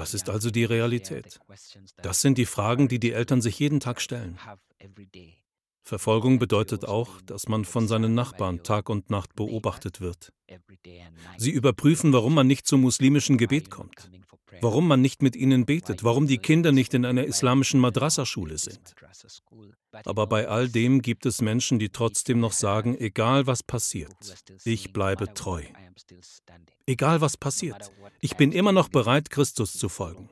Das 0.00 0.14
ist 0.14 0.30
also 0.30 0.50
die 0.50 0.64
Realität. 0.64 1.38
Das 2.00 2.22
sind 2.22 2.38
die 2.38 2.46
Fragen, 2.46 2.88
die 2.88 2.98
die 2.98 3.12
Eltern 3.12 3.42
sich 3.42 3.58
jeden 3.58 3.80
Tag 3.80 4.00
stellen. 4.00 4.38
Verfolgung 5.82 6.38
bedeutet 6.38 6.84
auch, 6.84 7.20
dass 7.22 7.48
man 7.48 7.64
von 7.64 7.88
seinen 7.88 8.14
Nachbarn 8.14 8.62
Tag 8.62 8.88
und 8.88 9.10
Nacht 9.10 9.34
beobachtet 9.34 10.00
wird. 10.00 10.32
Sie 11.38 11.50
überprüfen, 11.50 12.12
warum 12.12 12.34
man 12.34 12.46
nicht 12.46 12.66
zum 12.66 12.82
muslimischen 12.82 13.38
Gebet 13.38 13.70
kommt, 13.70 14.10
warum 14.60 14.86
man 14.86 15.00
nicht 15.00 15.22
mit 15.22 15.36
ihnen 15.36 15.66
betet, 15.66 16.04
warum 16.04 16.26
die 16.26 16.38
Kinder 16.38 16.72
nicht 16.72 16.94
in 16.94 17.04
einer 17.04 17.24
islamischen 17.24 17.80
Madrasa-Schule 17.80 18.58
sind. 18.58 18.94
Aber 20.04 20.26
bei 20.26 20.48
all 20.48 20.68
dem 20.68 21.02
gibt 21.02 21.26
es 21.26 21.40
Menschen, 21.40 21.78
die 21.78 21.88
trotzdem 21.88 22.40
noch 22.40 22.52
sagen, 22.52 22.96
egal 22.96 23.46
was 23.46 23.62
passiert, 23.62 24.14
ich 24.64 24.92
bleibe 24.92 25.34
treu. 25.34 25.62
Egal 26.86 27.20
was 27.20 27.36
passiert, 27.36 27.90
ich 28.20 28.36
bin 28.36 28.52
immer 28.52 28.72
noch 28.72 28.88
bereit, 28.88 29.30
Christus 29.30 29.72
zu 29.72 29.88
folgen. 29.88 30.30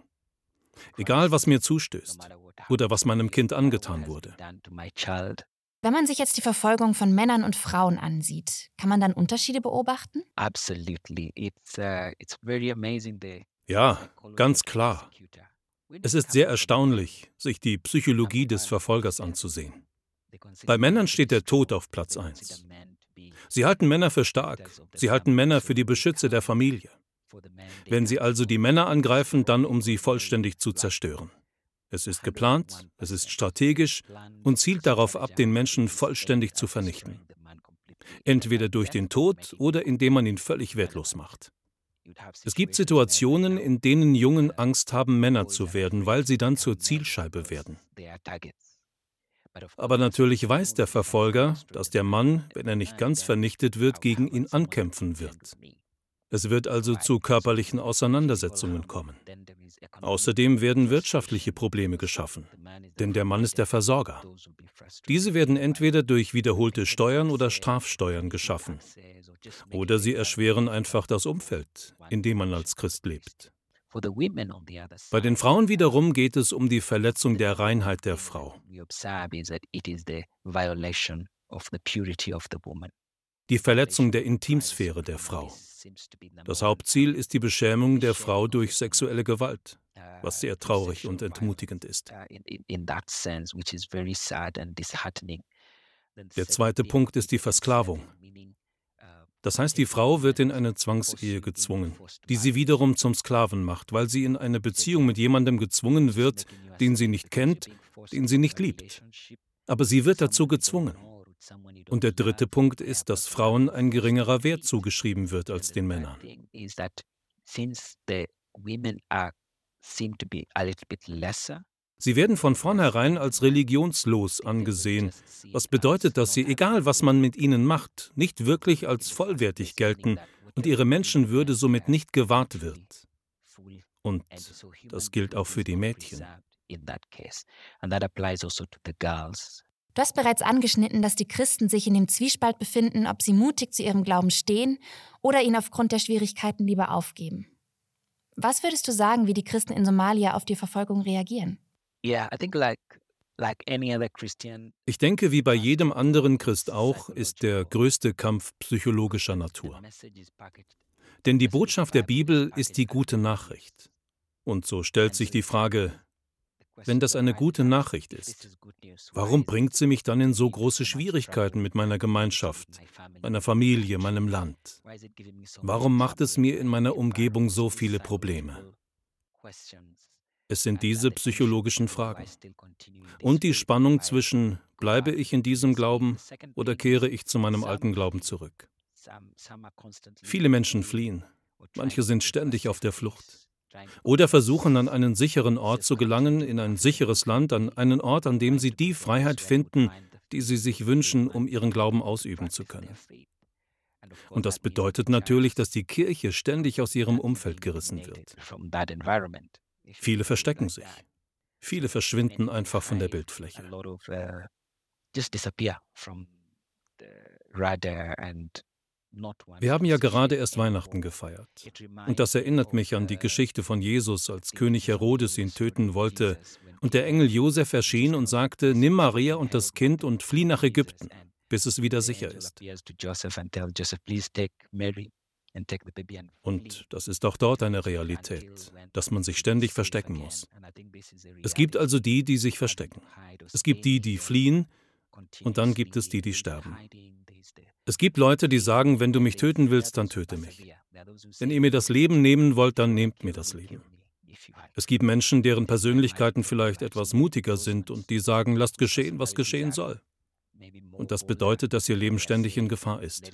Egal 0.97 1.33
was 1.33 1.47
mir 1.47 1.61
zustößt 1.61 2.29
oder 2.69 2.91
was 2.91 3.05
meinem 3.05 3.31
Kind 3.31 3.53
angetan 3.53 4.07
wurde. 4.07 4.37
Wenn 5.81 5.93
man 5.93 6.07
sich 6.07 6.19
jetzt 6.19 6.37
die 6.37 6.43
Verfolgung 6.43 6.95
von 6.95 7.15
Männern 7.15 7.45
und 7.45 7.55
Frauen 7.55 7.99
ansieht, 7.99 8.71
kann 8.77 8.89
man 8.89 9.01
dann 9.01 9.13
Unterschiede 9.13 9.61
beobachten? 9.61 10.25
Uh, 10.37 10.49
ja, 13.69 14.09
ganz 14.35 14.63
klar. 14.63 15.11
Es 16.03 16.15
ist 16.15 16.33
sehr 16.33 16.49
erstaunlich, 16.49 17.31
sich 17.39 17.61
die 17.61 17.79
Psychologie 17.79 18.47
des 18.47 18.67
Verfolgers 18.67 19.21
anzusehen. 19.21 19.87
Bei 20.67 20.79
Männern 20.79 21.07
steht 21.07 21.31
der 21.31 21.45
Tod 21.45 21.73
auf 21.73 21.91
Platz 21.91 22.17
1. 22.17 22.67
Sie 23.49 23.65
halten 23.65 23.89
Männer 23.89 24.11
für 24.11 24.25
stark, 24.25 24.69
sie 24.95 25.11
halten 25.11 25.35
Männer 25.35 25.61
für 25.61 25.75
die 25.75 25.85
Beschützer 25.85 26.29
der 26.29 26.43
Familie. 26.43 26.91
Wenn 27.87 28.07
sie 28.07 28.21
also 28.21 28.45
die 28.45 28.59
Männer 28.59 28.87
angreifen, 28.87 29.45
dann 29.45 29.65
um 29.65 29.83
sie 29.83 29.99
vollständig 29.99 30.59
zu 30.59 30.73
zerstören. 30.73 31.31
Es 31.91 32.07
ist 32.07 32.23
geplant, 32.23 32.87
es 32.99 33.11
ist 33.11 33.31
strategisch 33.31 34.03
und 34.43 34.59
zielt 34.59 34.87
darauf 34.87 35.17
ab, 35.17 35.35
den 35.37 35.53
Menschen 35.53 35.89
vollständig 35.89 36.55
zu 36.55 36.67
vernichten. 36.67 37.21
Entweder 38.25 38.69
durch 38.69 38.91
den 38.91 39.09
Tod 39.09 39.55
oder 39.59 39.87
indem 39.87 40.15
man 40.15 40.27
ihn 40.27 40.39
völlig 40.39 40.77
wertlos 40.77 41.15
macht. 41.15 41.51
Es 42.45 42.55
gibt 42.55 42.75
Situationen, 42.75 43.59
in 43.59 43.81
denen 43.81 44.15
Jungen 44.15 44.51
Angst 44.53 44.93
haben, 44.93 45.21
Männer 45.21 45.47
zu 45.47 45.75
werden, 45.75 46.07
weil 46.07 46.27
sie 46.27 46.39
dann 46.39 46.57
zur 46.57 46.79
Zielscheibe 46.79 47.51
werden. 47.51 47.79
Aber 49.77 49.99
natürlich 49.99 50.49
weiß 50.49 50.75
der 50.75 50.87
Verfolger, 50.87 51.57
dass 51.73 51.91
der 51.91 52.05
Mann, 52.05 52.49
wenn 52.55 52.69
er 52.69 52.77
nicht 52.77 52.97
ganz 52.97 53.23
vernichtet 53.23 53.79
wird, 53.79 54.01
gegen 54.01 54.29
ihn 54.29 54.47
ankämpfen 54.47 55.19
wird. 55.19 55.57
Es 56.31 56.51
wird 56.51 56.69
also 56.69 56.95
zu 56.95 57.21
körperlichen 57.21 57.79
Auseinandersetzungen 57.79 58.87
kommen. 58.87 59.17
Außerdem 60.01 60.61
werden 60.61 60.91
wirtschaftliche 60.91 61.53
Probleme 61.53 61.97
geschaffen, 61.97 62.47
denn 62.99 63.13
der 63.13 63.25
Mann 63.25 63.45
ist 63.45 63.59
der 63.59 63.67
Versorger. 63.67 64.23
Diese 65.09 65.35
werden 65.35 65.57
entweder 65.57 66.03
durch 66.03 66.35
wiederholte 66.35 66.85
Steuern 66.87 67.31
oder 67.31 67.51
Strafsteuern 67.51 68.29
geschaffen, 68.29 68.79
oder 69.71 69.99
sie 69.99 70.15
erschweren 70.15 70.69
einfach 70.69 71.07
das 71.07 71.27
Umfeld, 71.27 71.97
in 72.11 72.23
dem 72.23 72.39
man 72.39 72.53
als 72.53 72.77
Christ 72.77 73.07
lebt. 73.07 73.53
Bei 75.11 75.21
den 75.21 75.37
Frauen 75.37 75.69
wiederum 75.69 76.13
geht 76.13 76.37
es 76.37 76.53
um 76.53 76.69
die 76.69 76.83
Verletzung 76.83 77.39
der 77.39 77.59
Reinheit 77.59 78.05
der 78.05 78.19
Frau. 78.19 78.55
Die 83.51 83.59
Verletzung 83.59 84.13
der 84.13 84.25
Intimsphäre 84.25 85.03
der 85.03 85.19
Frau. 85.19 85.55
Das 86.45 86.63
Hauptziel 86.63 87.15
ist 87.15 87.33
die 87.33 87.39
Beschämung 87.39 88.01
der 88.01 88.15
Frau 88.15 88.47
durch 88.47 88.77
sexuelle 88.77 89.25
Gewalt, 89.25 89.79
was 90.23 90.41
sehr 90.41 90.59
traurig 90.59 91.07
und 91.07 91.23
entmutigend 91.23 91.85
ist. 91.85 92.13
Der 96.37 96.49
zweite 96.49 96.85
Punkt 96.85 97.17
ist 97.17 97.31
die 97.31 97.39
Versklavung. 97.39 98.03
Das 99.43 99.59
heißt, 99.59 99.79
die 99.79 99.87
Frau 99.87 100.23
wird 100.23 100.41
in 100.41 100.51
eine 100.51 100.75
Zwangsehe 100.75 101.41
gezwungen, 101.41 101.95
die 102.29 102.37
sie 102.37 102.55
wiederum 102.57 102.97
zum 102.97 103.15
Sklaven 103.15 103.63
macht, 103.63 103.93
weil 103.93 104.09
sie 104.09 104.25
in 104.25 104.37
eine 104.37 104.59
Beziehung 104.61 105.07
mit 105.07 105.17
jemandem 105.17 105.59
gezwungen 105.59 106.17
wird, 106.17 106.45
den 106.81 106.97
sie 106.97 107.09
nicht 107.09 107.31
kennt, 107.31 107.71
den 108.13 108.27
sie 108.27 108.39
nicht 108.39 108.59
liebt. 108.59 109.03
Aber 109.67 109.85
sie 109.85 110.05
wird 110.05 110.21
dazu 110.21 110.49
gezwungen. 110.49 110.97
Und 111.89 112.05
der 112.05 112.13
dritte 112.13 112.47
Punkt 112.47 112.81
ist, 112.81 113.09
dass 113.09 113.27
Frauen 113.27 113.71
ein 113.71 113.91
geringerer 113.91 114.43
Wert 114.45 114.65
zugeschrieben 114.65 115.31
wird 115.31 115.51
als 115.51 115.73
den 115.73 115.87
Männern. 115.87 116.19
Sie 122.01 122.15
werden 122.15 122.37
von 122.37 122.55
vornherein 122.55 123.19
als 123.19 123.43
religionslos 123.43 124.41
angesehen, 124.41 125.11
was 125.53 125.67
bedeutet, 125.67 126.17
dass 126.17 126.33
sie, 126.33 126.47
egal 126.47 126.85
was 126.85 127.03
man 127.03 127.21
mit 127.21 127.37
ihnen 127.37 127.65
macht, 127.65 128.13
nicht 128.15 128.47
wirklich 128.47 128.87
als 128.87 129.11
vollwertig 129.11 129.75
gelten 129.75 130.21
und 130.55 130.67
ihre 130.67 130.85
Menschenwürde 130.85 131.55
somit 131.55 131.89
nicht 131.89 132.13
gewahrt 132.13 132.61
wird. 132.61 133.09
Und 134.03 134.25
das 134.85 135.11
gilt 135.11 135.35
auch 135.35 135.47
für 135.47 135.65
die 135.65 135.77
Mädchen. 135.77 136.23
Also 137.81 139.68
du 139.99 140.03
hast 140.03 140.15
bereits 140.15 140.43
angeschnitten, 140.43 141.03
dass 141.03 141.17
die 141.17 141.27
Christen 141.27 141.69
sich 141.69 141.89
in 141.89 141.95
dem 141.95 142.07
Zwiespalt 142.07 142.61
befinden, 142.61 143.09
ob 143.09 143.21
sie 143.21 143.33
mutig 143.33 143.75
zu 143.75 143.83
ihrem 143.83 144.05
Glauben 144.05 144.31
stehen 144.31 144.79
oder 145.23 145.43
ihn 145.43 145.57
aufgrund 145.57 145.91
der 145.91 145.99
Schwierigkeiten 145.99 146.69
lieber 146.69 146.93
aufgeben. 146.93 147.49
Was 148.37 148.63
würdest 148.63 148.87
du 148.87 148.93
sagen, 148.93 149.27
wie 149.27 149.35
die 149.35 149.43
Christen 149.43 149.73
in 149.73 149.85
Somalia 149.85 150.35
auf 150.35 150.45
die 150.45 150.55
Verfolgung 150.55 151.01
reagieren? 151.01 151.59
Ich 154.87 154.99
denke, 154.99 155.33
wie 155.33 155.43
bei 155.43 155.55
jedem 155.55 155.93
anderen 155.93 156.39
Christ 156.39 156.71
auch, 156.71 157.09
ist 157.09 157.43
der 157.43 157.65
größte 157.65 158.15
Kampf 158.15 158.53
psychologischer 158.61 159.35
Natur. 159.35 159.83
Denn 161.27 161.41
die 161.41 161.49
Botschaft 161.49 161.95
der 161.95 162.05
Bibel 162.05 162.53
ist 162.55 162.77
die 162.77 162.87
gute 162.87 163.19
Nachricht. 163.19 163.91
Und 164.45 164.65
so 164.65 164.85
stellt 164.85 165.17
sich 165.17 165.33
die 165.33 165.43
Frage, 165.43 166.01
wenn 166.85 167.01
das 167.01 167.17
eine 167.17 167.35
gute 167.35 167.65
Nachricht 167.65 168.13
ist, 168.13 168.59
warum 169.13 169.45
bringt 169.45 169.75
sie 169.75 169.87
mich 169.87 170.03
dann 170.03 170.21
in 170.21 170.35
so 170.35 170.49
große 170.49 170.85
Schwierigkeiten 170.85 171.61
mit 171.61 171.75
meiner 171.75 171.99
Gemeinschaft, 171.99 172.69
meiner 173.21 173.41
Familie, 173.41 173.99
meinem 173.99 174.29
Land? 174.29 174.83
Warum 175.63 175.97
macht 175.97 176.21
es 176.21 176.37
mir 176.37 176.59
in 176.59 176.67
meiner 176.67 176.97
Umgebung 176.97 177.51
so 177.51 177.71
viele 177.71 177.99
Probleme? 177.99 178.75
Es 180.49 180.63
sind 180.63 180.83
diese 180.83 181.11
psychologischen 181.11 181.89
Fragen. 181.89 182.25
Und 183.21 183.43
die 183.43 183.55
Spannung 183.55 184.01
zwischen, 184.01 184.59
bleibe 184.79 185.13
ich 185.13 185.33
in 185.33 185.43
diesem 185.43 185.75
Glauben 185.75 186.17
oder 186.55 186.75
kehre 186.75 187.09
ich 187.09 187.27
zu 187.27 187.39
meinem 187.39 187.65
alten 187.65 187.93
Glauben 187.93 188.23
zurück? 188.23 188.69
Viele 190.23 190.49
Menschen 190.49 190.83
fliehen. 190.83 191.25
Manche 191.77 192.03
sind 192.03 192.25
ständig 192.25 192.69
auf 192.69 192.81
der 192.81 192.93
Flucht. 192.93 193.48
Oder 194.03 194.29
versuchen 194.29 194.77
an 194.77 194.89
einen 194.89 195.15
sicheren 195.15 195.59
Ort 195.59 195.83
zu 195.83 195.97
gelangen, 195.97 196.41
in 196.41 196.59
ein 196.59 196.77
sicheres 196.77 197.27
Land, 197.27 197.53
an 197.53 197.71
einen 197.71 198.01
Ort, 198.01 198.27
an 198.27 198.39
dem 198.39 198.59
sie 198.59 198.71
die 198.71 198.95
Freiheit 198.95 199.41
finden, 199.41 199.91
die 200.33 200.41
sie 200.41 200.57
sich 200.57 200.87
wünschen, 200.87 201.29
um 201.29 201.47
ihren 201.47 201.71
Glauben 201.71 202.03
ausüben 202.03 202.51
zu 202.51 202.65
können. 202.65 202.89
Und 204.31 204.47
das 204.47 204.59
bedeutet 204.59 205.09
natürlich, 205.09 205.55
dass 205.55 205.71
die 205.71 205.85
Kirche 205.85 206.33
ständig 206.33 206.81
aus 206.81 206.95
ihrem 206.95 207.19
Umfeld 207.19 207.61
gerissen 207.61 208.07
wird. 208.07 208.37
Viele 209.93 210.25
verstecken 210.25 210.69
sich. 210.69 210.85
Viele 211.61 211.89
verschwinden 211.89 212.49
einfach 212.49 212.83
von 212.83 212.99
der 212.99 213.09
Bildfläche. 213.09 213.63
Wir 219.61 219.73
haben 219.73 219.85
ja 219.85 219.97
gerade 219.97 220.37
erst 220.37 220.57
Weihnachten 220.57 221.01
gefeiert. 221.01 221.49
Und 222.07 222.21
das 222.21 222.35
erinnert 222.35 222.73
mich 222.73 222.95
an 222.95 223.07
die 223.07 223.17
Geschichte 223.17 223.63
von 223.63 223.83
Jesus, 223.83 224.31
als 224.31 224.53
König 224.53 224.89
Herodes 224.89 225.39
ihn 225.39 225.53
töten 225.53 225.95
wollte 225.95 226.39
und 226.81 226.95
der 226.95 227.07
Engel 227.07 227.31
Josef 227.31 227.73
erschien 227.73 228.15
und 228.15 228.29
sagte: 228.29 228.75
Nimm 228.75 228.95
Maria 228.95 229.37
und 229.37 229.55
das 229.55 229.75
Kind 229.75 230.05
und 230.05 230.23
flieh 230.23 230.45
nach 230.45 230.63
Ägypten, 230.63 231.09
bis 231.49 231.67
es 231.67 231.83
wieder 231.83 232.03
sicher 232.03 232.33
ist. 232.35 232.61
Und 236.43 236.87
das 236.91 237.09
ist 237.09 237.25
auch 237.25 237.37
dort 237.37 237.63
eine 237.63 237.87
Realität, 237.87 238.73
dass 238.93 239.11
man 239.11 239.23
sich 239.23 239.39
ständig 239.39 239.73
verstecken 239.73 240.17
muss. 240.17 240.47
Es 241.43 241.55
gibt 241.55 241.77
also 241.77 241.99
die, 241.99 242.25
die 242.25 242.37
sich 242.37 242.59
verstecken. 242.59 243.01
Es 243.53 243.63
gibt 243.63 243.85
die, 243.85 244.01
die 244.01 244.19
fliehen, 244.19 244.67
und 245.43 245.59
dann 245.59 245.75
gibt 245.75 245.97
es 245.97 246.09
die, 246.09 246.23
die 246.23 246.35
sterben. 246.35 246.77
Es 247.85 247.99
gibt 247.99 248.17
Leute, 248.17 248.49
die 248.49 248.59
sagen, 248.59 249.01
wenn 249.01 249.13
du 249.13 249.21
mich 249.21 249.37
töten 249.37 249.71
willst, 249.71 249.97
dann 249.97 250.09
töte 250.09 250.37
mich. 250.37 250.75
Wenn 251.39 251.51
ihr 251.51 251.61
mir 251.61 251.71
das 251.71 251.89
Leben 251.89 252.21
nehmen 252.23 252.57
wollt, 252.57 252.79
dann 252.79 252.95
nehmt 252.95 253.25
mir 253.25 253.33
das 253.33 253.55
Leben. 253.55 253.83
Es 254.75 254.87
gibt 254.87 255.03
Menschen, 255.03 255.43
deren 255.43 255.67
Persönlichkeiten 255.67 256.45
vielleicht 256.45 256.83
etwas 256.83 257.15
mutiger 257.15 257.57
sind 257.57 257.91
und 257.91 258.11
die 258.11 258.21
sagen, 258.21 258.57
lasst 258.57 258.79
geschehen, 258.79 259.19
was 259.19 259.35
geschehen 259.35 259.73
soll. 259.73 260.01
Und 260.93 261.11
das 261.11 261.27
bedeutet, 261.27 261.73
dass 261.73 261.89
ihr 261.89 261.97
Leben 261.97 262.19
ständig 262.19 262.57
in 262.57 262.69
Gefahr 262.69 263.03
ist. 263.03 263.31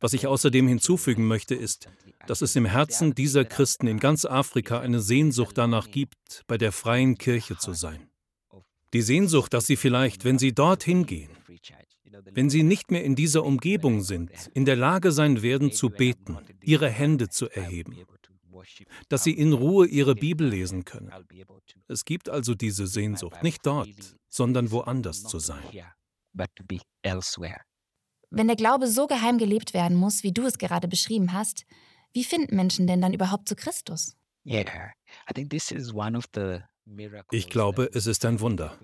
Was 0.00 0.12
ich 0.12 0.26
außerdem 0.26 0.68
hinzufügen 0.68 1.26
möchte, 1.26 1.54
ist, 1.54 1.88
dass 2.26 2.42
es 2.42 2.56
im 2.56 2.66
Herzen 2.66 3.14
dieser 3.14 3.44
Christen 3.44 3.86
in 3.86 4.00
ganz 4.00 4.24
Afrika 4.24 4.80
eine 4.80 5.00
Sehnsucht 5.00 5.56
danach 5.56 5.90
gibt, 5.90 6.42
bei 6.46 6.58
der 6.58 6.72
freien 6.72 7.16
Kirche 7.16 7.56
zu 7.56 7.72
sein. 7.72 8.10
Die 8.92 9.02
Sehnsucht, 9.02 9.54
dass 9.54 9.66
sie 9.66 9.76
vielleicht, 9.76 10.24
wenn 10.24 10.38
sie 10.38 10.54
dorthin 10.54 11.06
gehen, 11.06 11.30
wenn 12.32 12.50
sie 12.50 12.62
nicht 12.62 12.90
mehr 12.90 13.04
in 13.04 13.14
dieser 13.14 13.44
Umgebung 13.44 14.02
sind, 14.02 14.30
in 14.54 14.64
der 14.64 14.76
Lage 14.76 15.12
sein 15.12 15.42
werden 15.42 15.72
zu 15.72 15.90
beten, 15.90 16.38
ihre 16.62 16.88
Hände 16.90 17.28
zu 17.28 17.48
erheben, 17.48 17.96
dass 19.08 19.24
sie 19.24 19.32
in 19.32 19.52
Ruhe 19.52 19.86
ihre 19.86 20.14
Bibel 20.14 20.48
lesen 20.48 20.84
können. 20.84 21.12
Es 21.86 22.04
gibt 22.04 22.28
also 22.28 22.54
diese 22.54 22.86
Sehnsucht, 22.86 23.42
nicht 23.42 23.64
dort, 23.64 24.16
sondern 24.28 24.70
woanders 24.70 25.22
zu 25.22 25.38
sein. 25.38 25.62
Wenn 28.30 28.46
der 28.46 28.56
Glaube 28.56 28.88
so 28.88 29.06
geheim 29.06 29.38
gelebt 29.38 29.72
werden 29.74 29.96
muss, 29.96 30.22
wie 30.22 30.32
du 30.32 30.44
es 30.44 30.58
gerade 30.58 30.86
beschrieben 30.86 31.32
hast, 31.32 31.64
wie 32.12 32.24
finden 32.24 32.56
Menschen 32.56 32.86
denn 32.86 33.00
dann 33.00 33.14
überhaupt 33.14 33.48
zu 33.48 33.56
Christus? 33.56 34.16
Ich 37.30 37.48
glaube, 37.48 37.90
es 37.92 38.06
ist 38.06 38.24
ein 38.24 38.40
Wunder. 38.40 38.78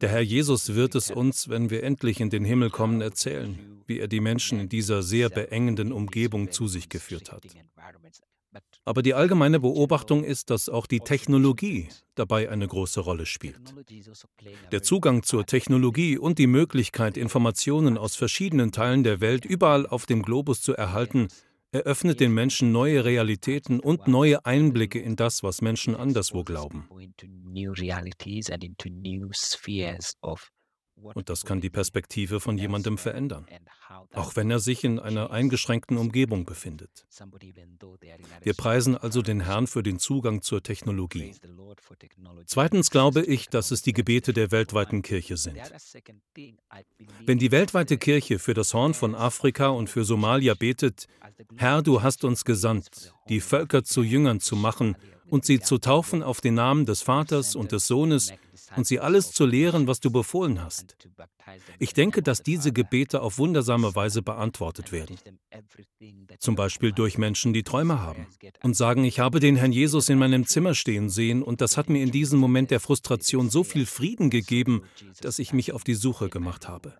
Der 0.00 0.10
Herr 0.10 0.20
Jesus 0.20 0.74
wird 0.74 0.94
es 0.94 1.10
uns, 1.10 1.48
wenn 1.48 1.70
wir 1.70 1.82
endlich 1.82 2.20
in 2.20 2.30
den 2.30 2.44
Himmel 2.44 2.70
kommen, 2.70 3.00
erzählen, 3.00 3.82
wie 3.86 3.98
er 3.98 4.06
die 4.06 4.20
Menschen 4.20 4.60
in 4.60 4.68
dieser 4.68 5.02
sehr 5.02 5.28
beengenden 5.28 5.92
Umgebung 5.92 6.52
zu 6.52 6.68
sich 6.68 6.88
geführt 6.88 7.32
hat. 7.32 7.42
Aber 8.84 9.02
die 9.02 9.14
allgemeine 9.14 9.60
Beobachtung 9.60 10.24
ist, 10.24 10.50
dass 10.50 10.68
auch 10.68 10.86
die 10.86 11.00
Technologie 11.00 11.88
dabei 12.14 12.48
eine 12.48 12.66
große 12.66 13.00
Rolle 13.00 13.26
spielt. 13.26 13.74
Der 14.72 14.82
Zugang 14.82 15.22
zur 15.22 15.44
Technologie 15.44 16.16
und 16.16 16.38
die 16.38 16.46
Möglichkeit, 16.46 17.16
Informationen 17.16 17.98
aus 17.98 18.16
verschiedenen 18.16 18.72
Teilen 18.72 19.04
der 19.04 19.20
Welt 19.20 19.44
überall 19.44 19.86
auf 19.86 20.06
dem 20.06 20.22
Globus 20.22 20.62
zu 20.62 20.74
erhalten, 20.74 21.28
eröffnet 21.72 22.20
den 22.20 22.32
Menschen 22.32 22.72
neue 22.72 23.04
Realitäten 23.04 23.80
und 23.80 24.08
neue 24.08 24.44
Einblicke 24.44 24.98
in 24.98 25.16
das, 25.16 25.42
was 25.42 25.60
Menschen 25.60 25.94
anderswo 25.94 26.44
glauben. 26.44 26.88
Und 31.02 31.28
das 31.28 31.44
kann 31.44 31.60
die 31.60 31.70
Perspektive 31.70 32.40
von 32.40 32.58
jemandem 32.58 32.98
verändern, 32.98 33.46
auch 34.12 34.36
wenn 34.36 34.50
er 34.50 34.58
sich 34.58 34.84
in 34.84 34.98
einer 34.98 35.30
eingeschränkten 35.30 35.96
Umgebung 35.96 36.44
befindet. 36.44 37.06
Wir 38.42 38.54
preisen 38.54 38.96
also 38.96 39.22
den 39.22 39.40
Herrn 39.40 39.66
für 39.66 39.82
den 39.82 39.98
Zugang 39.98 40.42
zur 40.42 40.62
Technologie. 40.62 41.34
Zweitens 42.46 42.90
glaube 42.90 43.22
ich, 43.22 43.48
dass 43.48 43.70
es 43.70 43.82
die 43.82 43.92
Gebete 43.92 44.32
der 44.32 44.50
weltweiten 44.50 45.02
Kirche 45.02 45.36
sind. 45.36 45.58
Wenn 47.26 47.38
die 47.38 47.50
weltweite 47.50 47.98
Kirche 47.98 48.38
für 48.38 48.54
das 48.54 48.74
Horn 48.74 48.94
von 48.94 49.14
Afrika 49.14 49.68
und 49.68 49.88
für 49.90 50.04
Somalia 50.04 50.54
betet, 50.54 51.06
Herr, 51.56 51.82
du 51.82 52.02
hast 52.02 52.24
uns 52.24 52.44
gesandt, 52.44 53.12
die 53.28 53.40
Völker 53.40 53.84
zu 53.84 54.02
Jüngern 54.02 54.40
zu 54.40 54.56
machen 54.56 54.96
und 55.30 55.44
sie 55.44 55.60
zu 55.60 55.78
taufen 55.78 56.22
auf 56.22 56.40
den 56.40 56.54
Namen 56.54 56.86
des 56.86 57.02
Vaters 57.02 57.54
und 57.54 57.72
des 57.72 57.86
Sohnes 57.86 58.32
und 58.76 58.86
sie 58.86 59.00
alles 59.00 59.32
zu 59.32 59.46
lehren, 59.46 59.86
was 59.86 60.00
du 60.00 60.10
befohlen 60.10 60.62
hast. 60.62 60.96
Ich 61.78 61.94
denke, 61.94 62.22
dass 62.22 62.42
diese 62.42 62.72
Gebete 62.72 63.22
auf 63.22 63.38
wundersame 63.38 63.94
Weise 63.94 64.22
beantwortet 64.22 64.92
werden. 64.92 65.16
Zum 66.38 66.54
Beispiel 66.54 66.92
durch 66.92 67.18
Menschen, 67.18 67.52
die 67.52 67.62
Träume 67.62 68.00
haben 68.00 68.26
und 68.62 68.76
sagen, 68.76 69.04
ich 69.04 69.20
habe 69.20 69.40
den 69.40 69.56
Herrn 69.56 69.72
Jesus 69.72 70.08
in 70.08 70.18
meinem 70.18 70.46
Zimmer 70.46 70.74
stehen 70.74 71.08
sehen 71.08 71.42
und 71.42 71.60
das 71.60 71.76
hat 71.76 71.88
mir 71.88 72.02
in 72.02 72.10
diesem 72.10 72.38
Moment 72.38 72.70
der 72.70 72.80
Frustration 72.80 73.50
so 73.50 73.64
viel 73.64 73.86
Frieden 73.86 74.30
gegeben, 74.30 74.82
dass 75.20 75.38
ich 75.38 75.52
mich 75.52 75.72
auf 75.72 75.84
die 75.84 75.94
Suche 75.94 76.28
gemacht 76.28 76.68
habe. 76.68 76.94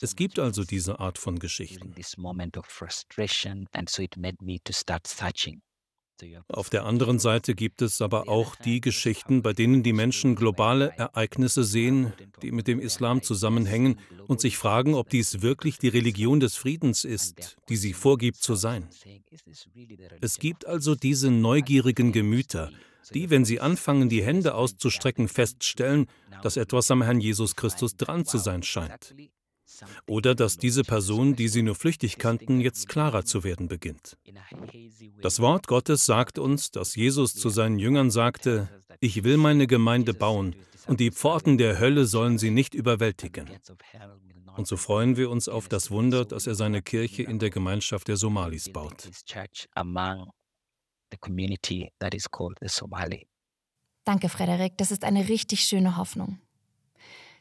Es 0.00 0.16
gibt 0.16 0.38
also 0.38 0.64
diese 0.64 1.00
Art 1.00 1.18
von 1.18 1.38
Geschichten. 1.38 1.94
Auf 6.48 6.70
der 6.70 6.84
anderen 6.84 7.18
Seite 7.18 7.54
gibt 7.54 7.82
es 7.82 8.00
aber 8.00 8.28
auch 8.28 8.56
die 8.56 8.80
Geschichten, 8.80 9.42
bei 9.42 9.52
denen 9.52 9.82
die 9.82 9.92
Menschen 9.92 10.34
globale 10.34 10.92
Ereignisse 10.96 11.64
sehen, 11.64 12.12
die 12.42 12.52
mit 12.52 12.68
dem 12.68 12.80
Islam 12.80 13.22
zusammenhängen 13.22 13.98
und 14.26 14.40
sich 14.40 14.56
fragen, 14.56 14.94
ob 14.94 15.10
dies 15.10 15.42
wirklich 15.42 15.78
die 15.78 15.88
Religion 15.88 16.40
des 16.40 16.56
Friedens 16.56 17.04
ist, 17.04 17.56
die 17.68 17.76
sie 17.76 17.92
vorgibt 17.92 18.42
zu 18.42 18.54
sein. 18.54 18.88
Es 20.20 20.38
gibt 20.38 20.66
also 20.66 20.94
diese 20.94 21.30
neugierigen 21.30 22.12
Gemüter, 22.12 22.70
die, 23.12 23.30
wenn 23.30 23.44
sie 23.44 23.60
anfangen, 23.60 24.08
die 24.08 24.22
Hände 24.22 24.54
auszustrecken, 24.54 25.28
feststellen, 25.28 26.06
dass 26.42 26.56
etwas 26.56 26.90
am 26.90 27.02
Herrn 27.02 27.20
Jesus 27.20 27.56
Christus 27.56 27.96
dran 27.96 28.24
zu 28.24 28.38
sein 28.38 28.62
scheint. 28.62 29.14
Oder 30.06 30.34
dass 30.34 30.56
diese 30.56 30.82
Person, 30.82 31.36
die 31.36 31.48
sie 31.48 31.62
nur 31.62 31.74
flüchtig 31.74 32.18
kannten, 32.18 32.60
jetzt 32.60 32.88
klarer 32.88 33.24
zu 33.24 33.44
werden 33.44 33.68
beginnt. 33.68 34.16
Das 35.20 35.40
Wort 35.40 35.66
Gottes 35.66 36.06
sagt 36.06 36.38
uns, 36.38 36.70
dass 36.70 36.94
Jesus 36.94 37.34
zu 37.34 37.48
seinen 37.48 37.78
Jüngern 37.78 38.10
sagte, 38.10 38.68
ich 39.00 39.24
will 39.24 39.36
meine 39.36 39.66
Gemeinde 39.66 40.14
bauen 40.14 40.54
und 40.86 41.00
die 41.00 41.10
Pforten 41.10 41.58
der 41.58 41.78
Hölle 41.78 42.06
sollen 42.06 42.38
sie 42.38 42.50
nicht 42.50 42.74
überwältigen. 42.74 43.48
Und 44.56 44.68
so 44.68 44.76
freuen 44.76 45.16
wir 45.16 45.30
uns 45.30 45.48
auf 45.48 45.68
das 45.68 45.90
Wunder, 45.90 46.24
dass 46.24 46.46
er 46.46 46.54
seine 46.54 46.80
Kirche 46.80 47.24
in 47.24 47.38
der 47.38 47.50
Gemeinschaft 47.50 48.06
der 48.06 48.16
Somalis 48.16 48.72
baut. 48.72 49.08
Danke, 54.04 54.28
Frederik. 54.28 54.76
Das 54.76 54.90
ist 54.90 55.02
eine 55.02 55.28
richtig 55.28 55.60
schöne 55.64 55.96
Hoffnung. 55.96 56.38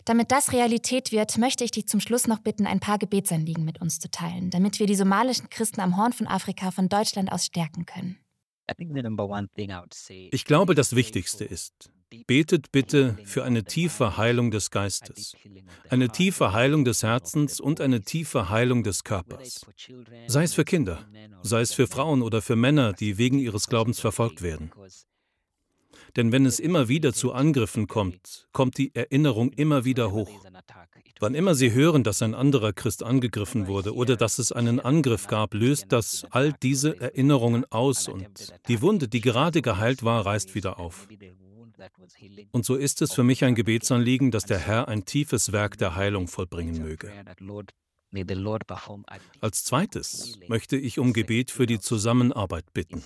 Damit 0.06 0.32
das 0.32 0.52
Realität 0.52 1.12
wird, 1.12 1.38
möchte 1.38 1.64
ich 1.64 1.72
dich 1.72 1.88
zum 1.88 2.00
Schluss 2.00 2.28
noch 2.28 2.40
bitten, 2.40 2.68
ein 2.68 2.80
paar 2.80 2.98
Gebetsanliegen 2.98 3.64
mit 3.64 3.80
uns 3.80 4.00
zu 4.00 4.12
teilen, 4.12 4.50
damit 4.50 4.80
wir 4.80 4.88
die 4.88 4.96
somalischen 4.96 5.50
Christen 5.50 5.80
am 5.80 5.98
Horn 5.98 6.14
von 6.14 6.28
Afrika 6.28 6.72
von 6.72 6.90
Deutschland 6.90 7.32
aus 7.32 7.46
stärken 7.46 7.86
können. 7.86 8.18
Ich 10.32 10.46
glaube, 10.46 10.76
das 10.76 10.96
Wichtigste 10.96 11.46
ist, 11.46 11.92
betet 12.28 12.72
bitte 12.72 13.18
für 13.26 13.44
eine 13.44 13.64
tiefe 13.64 14.18
Heilung 14.18 14.52
des 14.52 14.72
Geistes, 14.72 15.36
eine 15.90 16.10
tiefe 16.10 16.54
Heilung 16.54 16.86
des 16.86 17.04
Herzens 17.04 17.60
und 17.60 17.82
eine 17.82 18.02
tiefe 18.02 18.50
Heilung 18.50 18.84
des 18.84 19.04
Körpers. 19.04 19.66
Sei 20.28 20.44
es 20.44 20.54
für 20.54 20.66
Kinder, 20.66 21.06
sei 21.42 21.62
es 21.62 21.74
für 21.74 21.88
Frauen 21.88 22.22
oder 22.22 22.42
für 22.42 22.56
Männer, 22.56 22.94
die 22.94 23.18
wegen 23.18 23.40
ihres 23.40 23.68
Glaubens 23.68 24.00
verfolgt 24.00 24.42
werden. 24.42 24.72
Denn 26.16 26.32
wenn 26.32 26.46
es 26.46 26.60
immer 26.60 26.88
wieder 26.88 27.14
zu 27.14 27.34
Angriffen 27.34 27.88
kommt, 27.88 28.48
kommt 28.52 28.78
die 28.78 28.94
Erinnerung 28.94 29.52
immer 29.54 29.84
wieder 29.84 30.12
hoch. 30.12 30.30
Wann 31.20 31.36
immer 31.36 31.56
Sie 31.56 31.72
hören, 31.72 32.04
dass 32.04 32.22
ein 32.22 32.36
anderer 32.36 32.74
Christ 32.74 33.02
angegriffen 33.02 33.68
wurde 33.68 33.96
oder 33.96 34.16
dass 34.16 34.40
es 34.40 34.52
einen 34.52 34.80
Angriff 34.80 35.28
gab, 35.28 35.54
löst 35.54 35.86
das 35.90 36.26
all 36.30 36.54
diese 36.62 37.00
Erinnerungen 37.00 37.66
aus 37.72 38.08
und 38.08 38.54
die 38.68 38.82
Wunde, 38.82 39.08
die 39.08 39.22
gerade 39.22 39.62
geheilt 39.62 40.04
war, 40.04 40.26
reißt 40.26 40.54
wieder 40.54 40.80
auf. 40.80 41.08
Und 42.52 42.66
so 42.66 42.76
ist 42.76 43.02
es 43.02 43.14
für 43.14 43.24
mich 43.24 43.44
ein 43.44 43.56
Gebetsanliegen, 43.56 44.32
dass 44.32 44.46
der 44.46 44.60
Herr 44.60 44.88
ein 44.88 45.06
tiefes 45.06 45.52
Werk 45.52 45.78
der 45.78 45.96
Heilung 45.96 46.28
vollbringen 46.28 46.82
möge. 46.82 47.12
Als 49.42 49.64
zweites 49.64 50.40
möchte 50.48 50.78
ich 50.78 51.00
um 51.00 51.14
Gebet 51.14 51.52
für 51.52 51.66
die 51.66 51.80
Zusammenarbeit 51.80 52.72
bitten. 52.74 53.04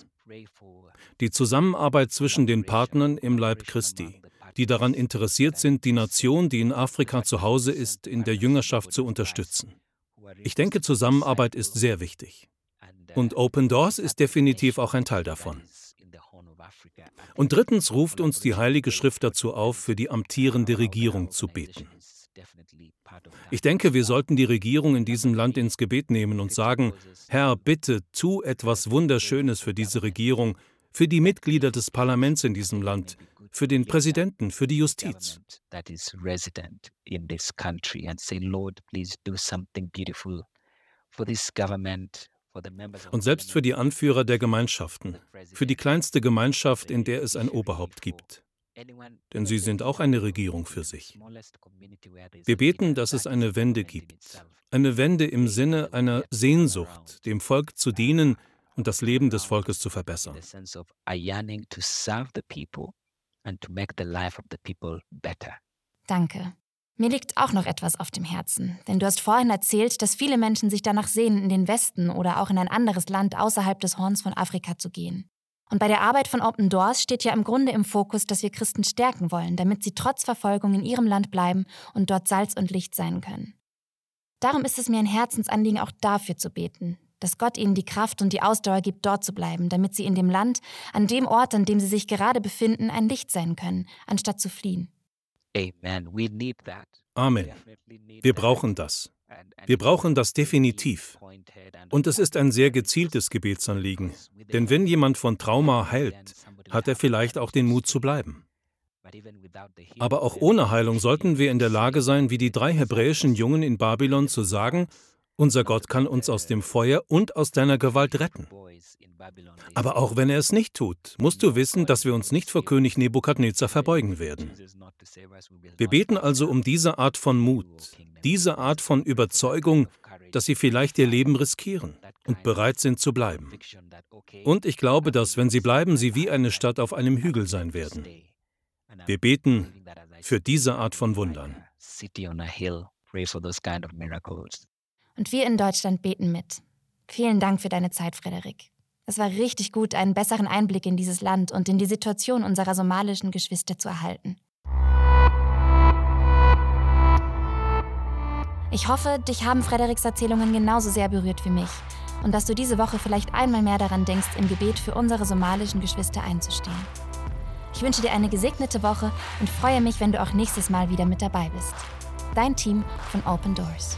Die 1.22 1.30
Zusammenarbeit 1.30 2.12
zwischen 2.12 2.48
den 2.48 2.66
Partnern 2.66 3.18
im 3.18 3.38
Leib 3.38 3.66
Christi, 3.66 4.22
die 4.58 4.66
daran 4.66 4.94
interessiert 4.94 5.58
sind, 5.58 5.86
die 5.86 5.94
Nation, 5.94 6.50
die 6.50 6.62
in 6.62 6.72
Afrika 6.74 7.24
zu 7.24 7.42
Hause 7.42 7.72
ist, 7.72 8.08
in 8.08 8.24
der 8.24 8.36
Jüngerschaft 8.36 8.92
zu 8.92 9.06
unterstützen. 9.06 9.76
Ich 10.44 10.56
denke, 10.56 10.82
Zusammenarbeit 10.82 11.56
ist 11.56 11.74
sehr 11.74 12.00
wichtig. 12.00 12.50
Und 13.16 13.36
Open 13.36 13.70
Doors 13.70 14.00
ist 14.00 14.20
definitiv 14.20 14.78
auch 14.78 14.94
ein 14.94 15.06
Teil 15.06 15.24
davon. 15.24 15.62
Und 17.36 17.54
drittens 17.54 17.92
ruft 17.92 18.20
uns 18.20 18.40
die 18.40 18.56
Heilige 18.56 18.92
Schrift 18.92 19.24
dazu 19.24 19.54
auf, 19.54 19.78
für 19.78 19.96
die 19.96 20.10
amtierende 20.10 20.78
Regierung 20.78 21.32
zu 21.32 21.48
beten. 21.48 21.88
Ich 23.51 23.62
denke, 23.62 23.93
wir 23.93 24.03
sollten 24.03 24.36
die 24.36 24.43
Regierung 24.43 24.95
in 24.95 25.06
diesem 25.06 25.34
Land 25.34 25.58
ins 25.58 25.77
Gebet 25.77 26.12
nehmen 26.12 26.39
und 26.39 26.53
sagen, 26.53 26.93
Herr, 27.27 27.56
bitte 27.56 28.01
tu 28.12 28.41
etwas 28.41 28.89
Wunderschönes 28.91 29.62
für 29.62 29.73
diese 29.73 30.03
Regierung, 30.03 30.58
für 30.91 31.08
die 31.08 31.21
Mitglieder 31.21 31.71
des 31.71 31.91
Parlaments 31.91 32.43
in 32.43 32.53
diesem 32.53 32.82
Land, 32.82 33.17
für 33.51 33.67
den 33.67 33.86
Präsidenten, 33.86 34.51
für 34.51 34.67
die 34.67 34.77
Justiz. 34.77 35.39
Und 43.12 43.21
selbst 43.21 43.51
für 43.51 43.62
die 43.62 43.75
Anführer 43.75 44.23
der 44.23 44.39
Gemeinschaften, 44.39 45.17
für 45.53 45.67
die 45.67 45.75
kleinste 45.75 46.21
Gemeinschaft, 46.21 46.89
in 46.89 47.03
der 47.03 47.21
es 47.21 47.36
ein 47.36 47.49
Oberhaupt 47.49 48.01
gibt 48.01 48.43
denn 49.34 49.46
sie 49.46 49.60
sind 49.60 49.82
auch 49.82 50.00
eine 50.00 50.22
Regierung 50.22 50.66
für 50.66 50.84
sich. 50.84 51.18
Wir 52.46 52.58
beten, 52.58 52.96
dass 52.96 53.13
es 53.13 53.28
eine 53.28 53.56
Wende 53.56 53.84
gibt, 53.84 54.46
eine 54.72 54.98
Wende 54.98 55.26
im 55.26 55.48
Sinne 55.48 55.94
einer 55.94 56.24
Sehnsucht, 56.30 57.26
dem 57.26 57.40
Volk 57.40 57.78
zu 57.78 57.92
dienen 57.92 58.38
und 58.76 58.88
das 58.88 59.02
Leben 59.02 59.30
des 59.30 59.46
Volkes 59.46 59.80
zu 59.80 59.90
verbessern. 59.90 60.38
Danke. 66.06 66.54
Mir 67.00 67.10
liegt 67.10 67.38
auch 67.38 67.54
noch 67.54 67.68
etwas 67.68 68.00
auf 68.00 68.10
dem 68.10 68.24
Herzen, 68.24 68.80
denn 68.88 68.98
du 68.98 69.06
hast 69.06 69.22
vorhin 69.22 69.52
erzählt, 69.52 70.02
dass 70.02 70.16
viele 70.16 70.38
Menschen 70.38 70.72
sich 70.72 70.82
danach 70.82 71.08
sehnen, 71.08 71.44
in 71.44 71.50
den 71.50 71.68
Westen 71.68 72.10
oder 72.10 72.42
auch 72.42 72.50
in 72.50 72.58
ein 72.58 72.68
anderes 72.68 73.08
Land 73.08 73.38
außerhalb 73.38 73.80
des 73.80 74.00
Horns 74.00 74.24
von 74.24 74.34
Afrika 74.34 74.78
zu 74.78 74.90
gehen. 74.90 75.30
Und 75.69 75.80
bei 75.80 75.88
der 75.88 76.01
Arbeit 76.01 76.27
von 76.27 76.41
Open 76.41 76.69
Doors 76.69 77.01
steht 77.01 77.23
ja 77.23 77.34
im 77.34 77.43
Grunde 77.43 77.71
im 77.71 77.84
Fokus, 77.84 78.25
dass 78.25 78.41
wir 78.41 78.49
Christen 78.49 78.84
stärken 78.84 79.32
wollen, 79.32 79.56
damit 79.56 79.84
sie 79.84 79.93
trotz 79.93 80.23
Verfolgung 80.23 80.73
in 80.73 80.86
ihrem 80.86 81.06
Land 81.06 81.30
bleiben 81.30 81.65
und 81.93 82.10
dort 82.10 82.27
Salz 82.27 82.53
und 82.53 82.71
Licht 82.71 82.95
sein 82.95 83.21
können. 83.21 83.53
Darum 84.39 84.63
ist 84.63 84.77
es 84.77 84.88
mir 84.88 84.99
ein 84.99 85.06
Herzensanliegen, 85.06 85.80
auch 85.80 85.91
dafür 85.99 86.38
zu 86.38 86.49
beten, 86.49 86.97
dass 87.19 87.38
Gott 87.38 87.58
ihnen 87.58 87.73
die 87.73 87.86
Kraft 87.86 88.21
und 88.21 88.34
die 88.34 88.41
Ausdauer 88.41 88.82
gibt, 88.82 89.06
dort 89.06 89.23
zu 89.23 89.34
bleiben, 89.34 89.67
damit 89.69 89.95
sie 89.95 90.06
in 90.06 90.15
dem 90.15 90.30
Land, 90.30 90.60
an 90.93 91.08
dem 91.08 91.25
Ort, 91.25 91.56
an 91.56 91.65
dem 91.65 91.80
sie 91.80 91.88
sich 91.88 92.08
gerade 92.08 92.39
befinden, 92.39 92.89
ein 92.89 93.10
Licht 93.10 93.32
sein 93.32 93.56
können, 93.56 93.88
anstatt 94.06 94.39
zu 94.39 94.49
fliehen. 94.49 94.91
Amen. 97.15 97.51
Wir 98.21 98.34
brauchen 98.34 98.75
das. 98.75 99.10
Wir 99.66 99.78
brauchen 99.78 100.16
das 100.16 100.34
definitiv. 100.34 101.18
Und 101.90 102.08
es 102.08 102.20
ist 102.20 102.38
ein 102.38 102.52
sehr 102.52 102.72
gezieltes 102.72 103.30
Gebetsanliegen, 103.30 104.13
denn 104.54 104.70
wenn 104.70 104.88
jemand 104.88 105.18
von 105.18 105.38
Trauma 105.38 105.92
heilt, 105.92 106.34
hat 106.70 106.88
er 106.88 106.96
vielleicht 106.96 107.38
auch 107.38 107.52
den 107.52 107.66
Mut 107.66 107.88
zu 107.88 108.00
bleiben. 108.00 108.44
Aber 110.00 110.22
auch 110.22 110.36
ohne 110.36 110.70
Heilung 110.70 111.00
sollten 111.00 111.38
wir 111.38 111.52
in 111.52 111.60
der 111.60 111.70
Lage 111.70 112.02
sein, 112.02 112.30
wie 112.30 112.38
die 112.38 112.52
drei 112.52 112.74
hebräischen 112.74 113.36
Jungen 113.36 113.63
in 113.63 113.78
Babylon 113.78 114.28
zu 114.28 114.44
sagen, 114.44 114.88
unser 115.38 115.63
Gott 115.63 115.88
kann 115.88 116.08
uns 116.08 116.30
aus 116.30 116.47
dem 116.47 116.62
Feuer 116.62 117.04
und 117.08 117.36
aus 117.36 117.52
deiner 117.52 117.78
Gewalt 117.78 118.19
retten. 118.19 118.47
Aber 119.73 119.97
auch 119.97 120.15
wenn 120.15 120.30
er 120.30 120.38
es 120.38 120.52
nicht 120.52 120.73
tut, 120.73 121.15
musst 121.19 121.41
du 121.43 121.56
wissen, 121.56 121.86
dass 121.86 122.06
wir 122.06 122.13
uns 122.13 122.32
nicht 122.32 122.50
vor 122.50 122.65
König 122.65 122.97
Nebukadnezar 122.97 123.69
verbeugen 123.69 124.19
werden. 124.19 124.52
Wir 125.78 125.88
beten 125.88 126.17
also 126.17 126.47
um 126.47 126.63
diese 126.63 126.97
Art 126.97 127.17
von 127.17 127.39
Mut, 127.39 127.97
diese 128.23 128.58
Art 128.58 128.82
von 128.82 129.04
Überzeugung, 129.04 129.88
dass 130.32 130.45
sie 130.45 130.56
vielleicht 130.56 130.97
ihr 130.97 131.08
Leben 131.08 131.36
riskieren 131.36 131.97
und 132.26 132.43
bereit 132.43 132.80
sind 132.80 133.00
zu 133.00 133.13
bleiben. 133.13 133.52
Und 134.43 134.65
ich 134.65 134.78
glaube, 134.78 135.12
dass, 135.12 135.38
wenn 135.38 135.50
sie 135.50 135.62
bleiben, 135.62 135.97
sie 135.97 136.15
wie 136.15 136.30
eine 136.30 136.52
Stadt 136.52 136.80
auf 136.80 136.93
einem 136.93 137.17
Hügel 137.17 137.47
sein 137.47 137.73
werden. 137.73 138.06
Wir 139.06 139.17
beten 139.17 139.86
für 140.21 140.41
diese 140.41 140.76
Art 140.76 140.95
von 140.95 141.15
Wundern. 141.15 141.63
Und 145.17 145.32
wir 145.32 145.45
in 145.45 145.58
Deutschland 145.58 146.01
beten 146.01 146.32
mit. 146.32 146.62
Vielen 147.08 147.39
Dank 147.39 147.60
für 147.60 147.69
deine 147.69 147.89
Zeit, 147.89 148.15
Frederik. 148.15 148.69
Es 149.08 149.17
war 149.17 149.30
richtig 149.30 149.71
gut, 149.71 149.95
einen 149.95 150.13
besseren 150.13 150.47
Einblick 150.47 150.86
in 150.86 150.95
dieses 150.95 151.21
Land 151.21 151.51
und 151.51 151.67
in 151.69 151.77
die 151.77 151.86
Situation 151.86 152.43
unserer 152.43 152.75
somalischen 152.75 153.32
Geschwister 153.32 153.80
zu 153.80 153.88
erhalten. 153.88 154.38
Ich 158.69 158.88
hoffe, 158.89 159.17
dich 159.27 159.45
haben 159.45 159.63
Frederiks 159.63 160.06
Erzählungen 160.06 160.53
genauso 160.53 160.91
sehr 160.91 161.10
berührt 161.10 161.43
wie 161.45 161.49
mich 161.49 161.69
und 162.23 162.34
dass 162.34 162.45
du 162.45 162.53
diese 162.53 162.77
Woche 162.77 162.99
vielleicht 162.99 163.34
einmal 163.34 163.62
mehr 163.62 163.77
daran 163.77 164.06
denkst, 164.06 164.27
im 164.38 164.47
Gebet 164.49 164.77
für 164.77 164.93
unsere 164.93 165.25
somalischen 165.25 165.80
Geschwister 165.80 166.21
einzustehen. 166.21 166.75
Ich 167.73 167.82
wünsche 167.82 168.01
dir 168.01 168.12
eine 168.12 168.30
gesegnete 168.30 168.84
Woche 168.84 169.12
und 169.39 169.49
freue 169.49 169.82
mich, 169.82 169.99
wenn 169.99 170.12
du 170.12 170.21
auch 170.21 170.34
nächstes 170.34 170.69
Mal 170.69 170.89
wieder 170.89 171.06
mit 171.06 171.21
dabei 171.21 171.49
bist. 171.56 171.73
Dein 172.36 172.56
Team 172.56 172.84
von 173.12 173.25
Open 173.25 173.56
Doors. 173.56 173.97